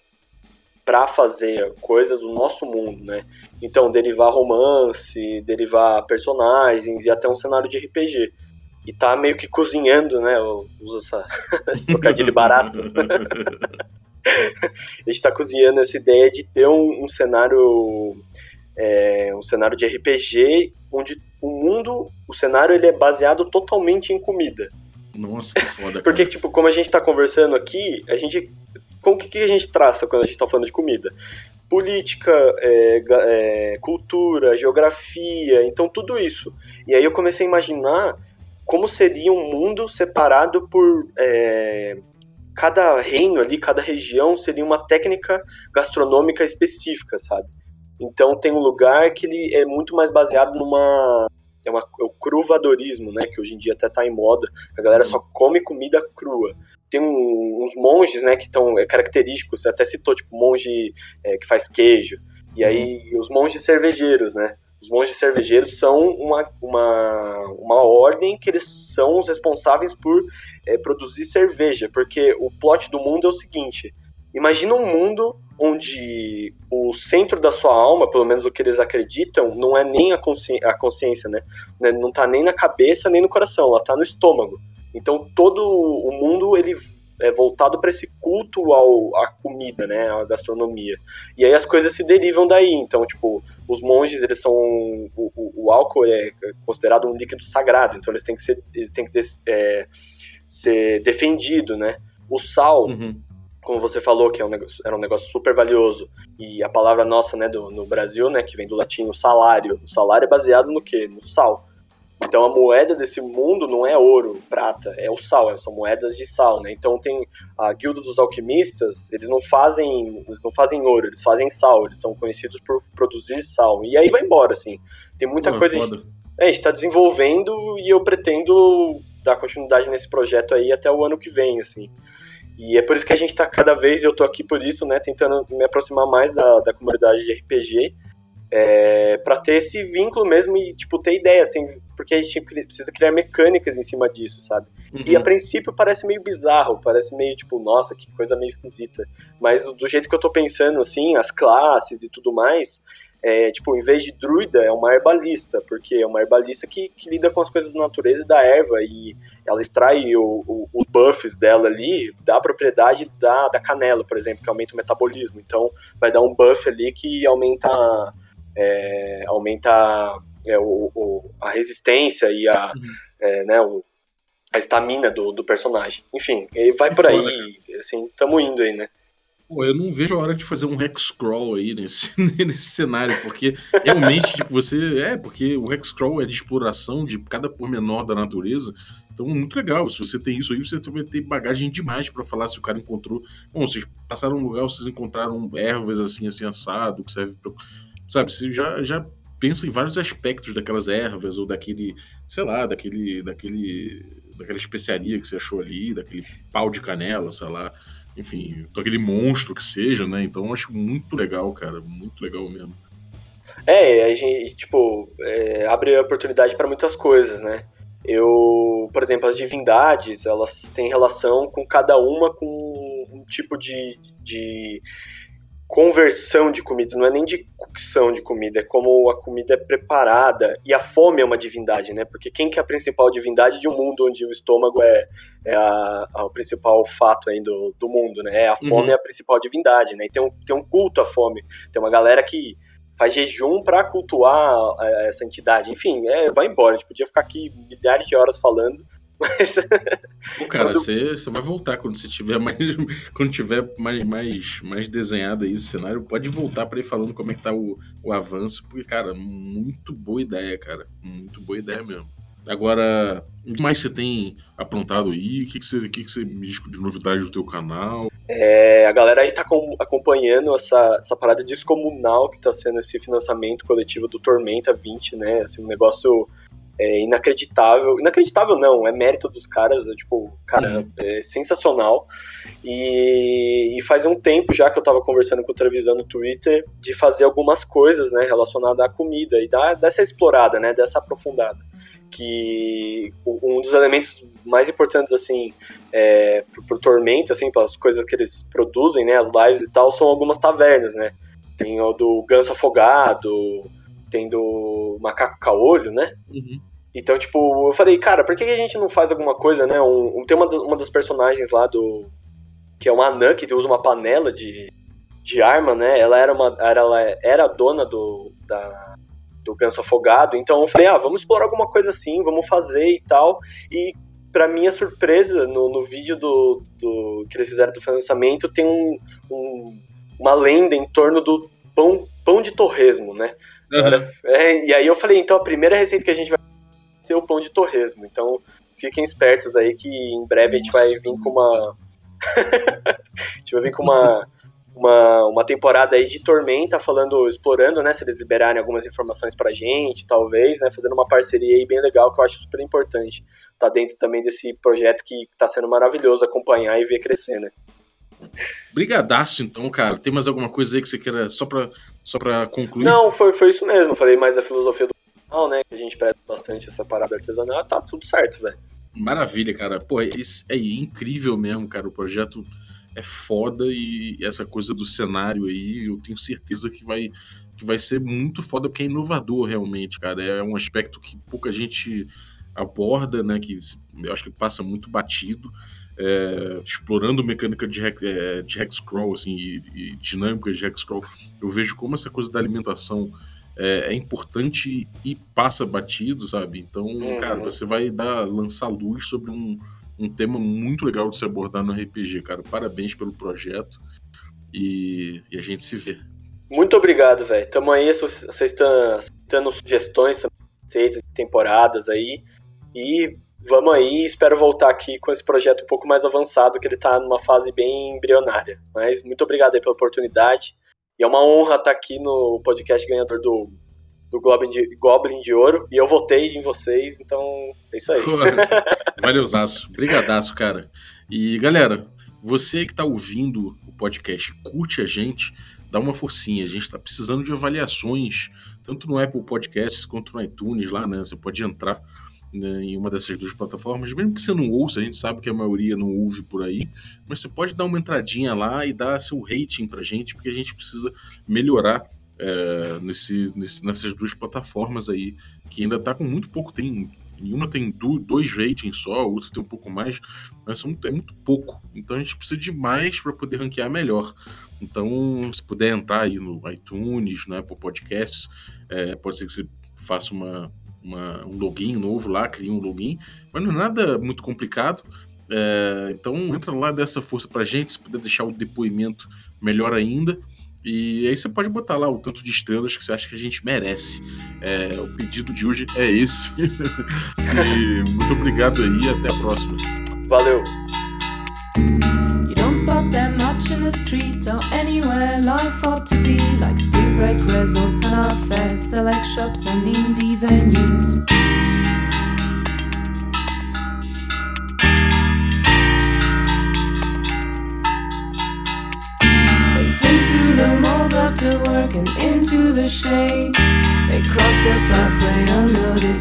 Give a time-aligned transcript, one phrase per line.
[0.91, 3.23] para fazer coisas do nosso mundo, né?
[3.63, 8.33] Então, derivar romance, derivar personagens e até um cenário de RPG.
[8.85, 10.37] E tá meio que cozinhando, né?
[10.37, 11.25] Eu uso essa,
[11.71, 12.81] esse trocadilho barato.
[14.27, 18.17] a gente tá cozinhando essa ideia de ter um, um cenário.
[18.77, 24.19] É, um cenário de RPG onde o mundo, o cenário ele é baseado totalmente em
[24.19, 24.69] comida.
[25.15, 26.03] Nossa, que foda.
[26.03, 28.51] Porque, tipo, como a gente tá conversando aqui, a gente
[29.03, 31.13] com o que, que a gente traça quando a gente está falando de comida?
[31.69, 36.53] Política, é, é, cultura, geografia, então tudo isso.
[36.87, 38.17] E aí eu comecei a imaginar
[38.65, 41.97] como seria um mundo separado por é,
[42.55, 45.43] cada reino ali, cada região seria uma técnica
[45.75, 47.49] gastronômica específica, sabe?
[48.01, 51.29] Então tem um lugar que ele é muito mais baseado numa
[51.65, 54.83] é, uma, é o cruvadorismo, né, que hoje em dia até tá em moda, a
[54.83, 56.55] galera só come comida crua.
[56.89, 60.93] Tem um, uns monges, né, que estão é, característicos, você até citou, tipo, monge
[61.25, 62.17] é, que faz queijo,
[62.57, 68.49] e aí os monges cervejeiros, né, os monges cervejeiros são uma, uma, uma ordem que
[68.49, 70.25] eles são os responsáveis por
[70.67, 73.95] é, produzir cerveja, porque o plot do mundo é o seguinte,
[74.35, 79.55] Imagina um mundo onde o centro da sua alma, pelo menos o que eles acreditam,
[79.55, 81.43] não é nem a, consci a consciência, né?
[82.01, 84.59] Não está nem na cabeça nem no coração, ela está no estômago.
[84.95, 86.75] Então todo o mundo ele
[87.21, 90.97] é voltado para esse culto ao, à comida, né, à gastronomia.
[91.37, 92.73] E aí as coisas se derivam daí.
[92.73, 96.33] Então, tipo, os monges, eles são o, o, o álcool é
[96.65, 99.87] considerado um líquido sagrado, então eles têm que ser, eles têm que é,
[100.47, 101.97] ser defendido, né?
[102.31, 103.21] O sal uhum
[103.63, 107.05] como você falou, que é um negócio, era um negócio super valioso, e a palavra
[107.05, 109.81] nossa, né, do, no Brasil, né, que vem do latim, o salário.
[109.85, 111.07] O salário é baseado no quê?
[111.09, 111.67] No sal.
[112.23, 116.27] Então a moeda desse mundo não é ouro, prata, é o sal, são moedas de
[116.27, 116.71] sal, né?
[116.71, 117.27] Então tem
[117.59, 121.99] a guilda dos alquimistas, eles não fazem, eles não fazem ouro, eles fazem sal, eles
[121.99, 123.83] são conhecidos por produzir sal.
[123.85, 124.79] E aí vai embora, assim.
[125.19, 125.77] Tem muita Pô, coisa.
[125.77, 126.07] É, a gente,
[126.39, 131.05] é, a gente tá desenvolvendo e eu pretendo dar continuidade nesse projeto aí até o
[131.05, 131.91] ano que vem, assim.
[132.61, 134.85] E é por isso que a gente está cada vez, eu estou aqui por isso,
[134.85, 137.95] né, tentando me aproximar mais da, da comunidade de RPG,
[138.53, 141.65] é, para ter esse vínculo mesmo e, tipo, ter ideias, tem,
[141.97, 144.67] porque a gente precisa criar mecânicas em cima disso, sabe?
[144.93, 145.05] Uhum.
[145.07, 149.05] E a princípio parece meio bizarro, parece meio, tipo, nossa, que coisa meio esquisita.
[149.41, 152.83] Mas do jeito que eu estou pensando, assim, as classes e tudo mais,
[153.23, 157.11] é, tipo, em vez de druida, é uma herbalista, porque é uma herbalista que, que
[157.11, 159.15] lida com as coisas da natureza e da erva, e
[159.47, 164.75] ela extrai os buffs dela ali da propriedade da, da canela, por exemplo, que aumenta
[164.75, 165.39] o metabolismo.
[165.39, 167.69] Então, vai dar um buff ali que aumenta,
[168.57, 172.83] é, aumenta é, o, o, a resistência e a, uhum.
[173.21, 173.85] é, né, o,
[174.53, 176.05] a estamina do, do personagem.
[176.15, 178.89] Enfim, vai por aí, assim, tamo indo aí, né?
[179.51, 183.57] Pô, eu não vejo a hora de fazer um Hexcrawl aí nesse, nesse cenário, porque
[183.85, 185.01] realmente, tipo, você.
[185.01, 188.73] É, porque o Hexcrawl é de exploração de cada pormenor da natureza.
[189.13, 189.89] Então, muito legal.
[189.89, 192.79] Se você tem isso aí, você vai ter bagagem demais para falar se o cara
[192.79, 193.25] encontrou.
[193.53, 197.51] Bom, vocês passaram um lugar, vocês encontraram ervas assim, assim, assado, que serve pra.
[198.09, 199.05] Sabe, você já, já
[199.41, 201.97] pensa em vários aspectos daquelas ervas, ou daquele,
[202.29, 203.21] sei lá, daquele.
[203.21, 204.07] daquele.
[204.37, 207.73] daquela especiaria que você achou ali, daquele pau de canela, sei lá
[208.21, 210.23] enfim, aquele monstro que seja, né?
[210.23, 212.75] Então acho muito legal, cara, muito legal mesmo.
[213.67, 217.63] É, a gente, tipo, é, abre oportunidade para muitas coisas, né?
[218.05, 223.99] Eu, por exemplo, as divindades, elas têm relação com cada uma com um tipo de,
[224.21, 224.83] de
[225.71, 229.57] conversão de comida, não é nem de cocção de comida, é como a comida é
[229.57, 230.59] preparada.
[230.65, 232.05] E a fome é uma divindade, né?
[232.05, 235.05] Porque quem que é a principal divindade de um mundo onde o estômago é,
[235.47, 238.49] é a, a, o principal fato aí do, do mundo, né?
[238.49, 238.91] A fome uhum.
[238.91, 240.07] é a principal divindade, né?
[240.07, 241.41] E tem um, tem um culto à fome.
[241.73, 242.57] Tem uma galera que
[242.99, 245.71] faz jejum para cultuar é, essa entidade.
[245.71, 246.75] Enfim, é, vai embora.
[246.75, 248.85] A gente podia ficar aqui milhares de horas falando,
[249.21, 249.57] mas.
[250.39, 250.75] Pô, cara, quando...
[250.77, 252.57] você, você vai voltar quando você tiver mais.
[253.13, 257.31] Quando tiver mais, mais, mais desenhado aí esse cenário, pode voltar para ir falando como
[257.31, 260.87] é que tá o, o avanço, porque, cara, muito boa ideia, cara.
[261.03, 262.09] Muito boa ideia mesmo.
[262.47, 265.43] Agora, o que mais você tem aprontado aí?
[265.43, 268.09] O que, que, você, o que, que você me diz de novidade do teu canal?
[268.29, 272.99] É, a galera aí tá com, acompanhando essa, essa parada descomunal que tá sendo esse
[272.99, 275.43] financiamento coletivo do Tormenta 20, né?
[275.43, 276.29] Assim, um negócio
[276.81, 278.01] é inacreditável.
[278.01, 280.91] Inacreditável não, é mérito dos caras, é, tipo, cara, uhum.
[280.97, 282.07] é sensacional.
[282.65, 286.65] E, e, faz um tempo já que eu tava conversando com o Trevisan no Twitter
[286.81, 291.59] de fazer algumas coisas, né, relacionadas à comida e dar dessa explorada, né, dessa aprofundada.
[292.11, 295.53] Que um dos elementos mais importantes, assim,
[295.93, 299.93] é, pro, pro Tormento, assim, pelas coisas que eles produzem, né, as lives e tal,
[299.93, 301.11] são algumas tavernas, né.
[301.59, 303.71] Tem o do Ganso Afogado,
[304.11, 306.11] tem do Macaco Caolho, né?
[306.31, 306.59] Uhum.
[306.95, 309.81] Então, tipo, eu falei, cara, por que a gente não faz alguma coisa, né?
[309.81, 312.07] Um, um, tem uma, uma das personagens lá do.
[312.79, 314.73] que é uma anã que usa uma panela de,
[315.23, 315.99] de arma, né?
[315.99, 316.57] Ela era uma.
[316.59, 318.33] Era, ela era a dona do.
[318.47, 318.97] Da,
[319.45, 320.37] do ganso afogado.
[320.37, 323.39] Então eu falei, ah, vamos explorar alguma coisa assim, vamos fazer e tal.
[323.71, 323.95] E
[324.33, 328.99] para minha surpresa, no, no vídeo do, do que eles fizeram do financiamento, tem um,
[329.31, 329.79] um,
[330.19, 333.35] uma lenda em torno do pão, pão de torresmo, né?
[333.73, 334.09] Uhum.
[334.25, 336.40] É, e aí eu falei, então a primeira receita que a gente vai
[337.11, 338.07] ser o pão de torresmo.
[338.07, 338.41] Então
[338.77, 341.77] fiquem espertos aí que em breve a gente vai vir com uma.
[342.37, 344.29] a gente vai vir com uma,
[344.75, 347.93] uma, uma temporada aí de Tormenta, falando, explorando, né?
[347.93, 350.71] Se eles liberarem algumas informações pra gente, talvez, né?
[350.71, 353.25] Fazendo uma parceria aí bem legal que eu acho super importante.
[353.59, 357.51] Tá dentro também desse projeto que tá sendo maravilhoso acompanhar e ver crescer, né?
[358.73, 359.99] Brigadaço, então, cara.
[359.99, 361.71] Tem mais alguma coisa aí que você queira só pra,
[362.05, 362.85] só pra concluir?
[362.85, 363.97] Não, foi, foi isso mesmo.
[363.97, 365.00] Falei mais da filosofia do
[365.49, 365.63] né?
[365.69, 368.59] Que a gente presta bastante essa parada artesanal, tá tudo certo, velho.
[368.95, 369.81] Maravilha, cara.
[369.81, 370.09] Pô, é,
[370.49, 371.87] é incrível mesmo, cara.
[371.87, 372.45] O projeto
[372.95, 377.11] é foda e essa coisa do cenário aí, eu tenho certeza que vai,
[377.57, 380.23] que vai ser muito foda porque é inovador realmente, cara.
[380.23, 382.07] É um aspecto que pouca gente
[382.55, 383.39] aborda, né?
[383.39, 383.57] Que
[384.03, 385.51] eu acho que passa muito batido.
[385.97, 391.05] É, explorando mecânica de, é, de hexcrawl assim, e, e dinâmicas de hexcrawl,
[391.43, 393.13] eu vejo como essa coisa da alimentação
[393.61, 396.61] é, é, importante e passa batido, sabe?
[396.61, 397.21] Então, uhum.
[397.21, 399.59] cara, você vai dar lançar luz sobre um,
[399.99, 402.43] um tema muito legal de se abordar no RPG, cara.
[402.43, 403.79] Parabéns pelo projeto
[404.53, 405.99] e, e a gente se vê.
[406.51, 407.49] Muito obrigado, velho.
[407.51, 410.25] Tamo aí, vocês estão dando sugestões,
[410.71, 412.25] feitas temporadas aí.
[412.75, 413.15] E
[413.47, 416.99] vamos aí, espero voltar aqui com esse projeto um pouco mais avançado, que ele tá
[416.99, 418.59] numa fase bem embrionária.
[418.75, 420.57] Mas muito obrigado aí pela oportunidade.
[421.01, 423.51] E é uma honra estar aqui no podcast ganhador do,
[424.11, 425.67] do Goblin, de, Goblin de Ouro.
[425.73, 427.23] E eu votei em vocês, então
[427.73, 428.03] é isso aí.
[429.03, 429.73] Valeuzaço.
[429.73, 430.71] Brigadaço, cara.
[431.11, 431.91] E galera,
[432.23, 435.35] você que está ouvindo o podcast, curte a gente,
[435.71, 436.45] dá uma forcinha.
[436.45, 438.29] A gente está precisando de avaliações,
[438.63, 440.99] tanto no Apple Podcasts quanto no iTunes lá, né?
[440.99, 441.81] Você pode entrar
[442.33, 445.29] né, em uma dessas duas plataformas, mesmo que você não ouça, a gente sabe que
[445.29, 446.69] a maioria não ouve por aí,
[447.07, 450.35] mas você pode dar uma entradinha lá e dar seu rating pra gente, porque a
[450.35, 450.93] gente precisa
[451.27, 451.85] melhorar
[452.19, 455.17] é, nesse, nesse, nessas duas plataformas aí,
[455.51, 456.89] que ainda tá com muito pouco, tem
[457.21, 460.01] em uma tem dois ratings só, a outra tem um pouco mais,
[460.47, 461.63] mas é muito pouco.
[461.75, 464.15] Então a gente precisa de mais para poder ranquear melhor.
[464.61, 468.29] Então, se puder entrar aí no iTunes, no Apple Podcasts,
[468.71, 470.51] é, pode ser que você faça uma,
[470.83, 472.99] uma, um login novo lá, cria um login,
[473.33, 474.83] mas não é nada muito complicado.
[475.31, 479.09] É, então entra lá dessa força pra gente, se puder deixar o depoimento
[479.41, 480.19] melhor ainda.
[480.63, 483.19] E aí você pode botar lá o tanto de estrelas que você acha que a
[483.19, 484.03] gente merece.
[484.43, 486.31] É, o pedido de hoje é esse.
[486.37, 489.57] e muito obrigado aí e até a próxima.
[490.09, 490.43] Valeu!
[493.51, 498.17] in the streets or anywhere life ought to be, like spring break resorts and art
[498.29, 501.07] fairs, select shops and indie venues.
[509.55, 513.35] They slim through the malls after work and into the shade.
[513.89, 516.00] They cross the pathway unnoticed.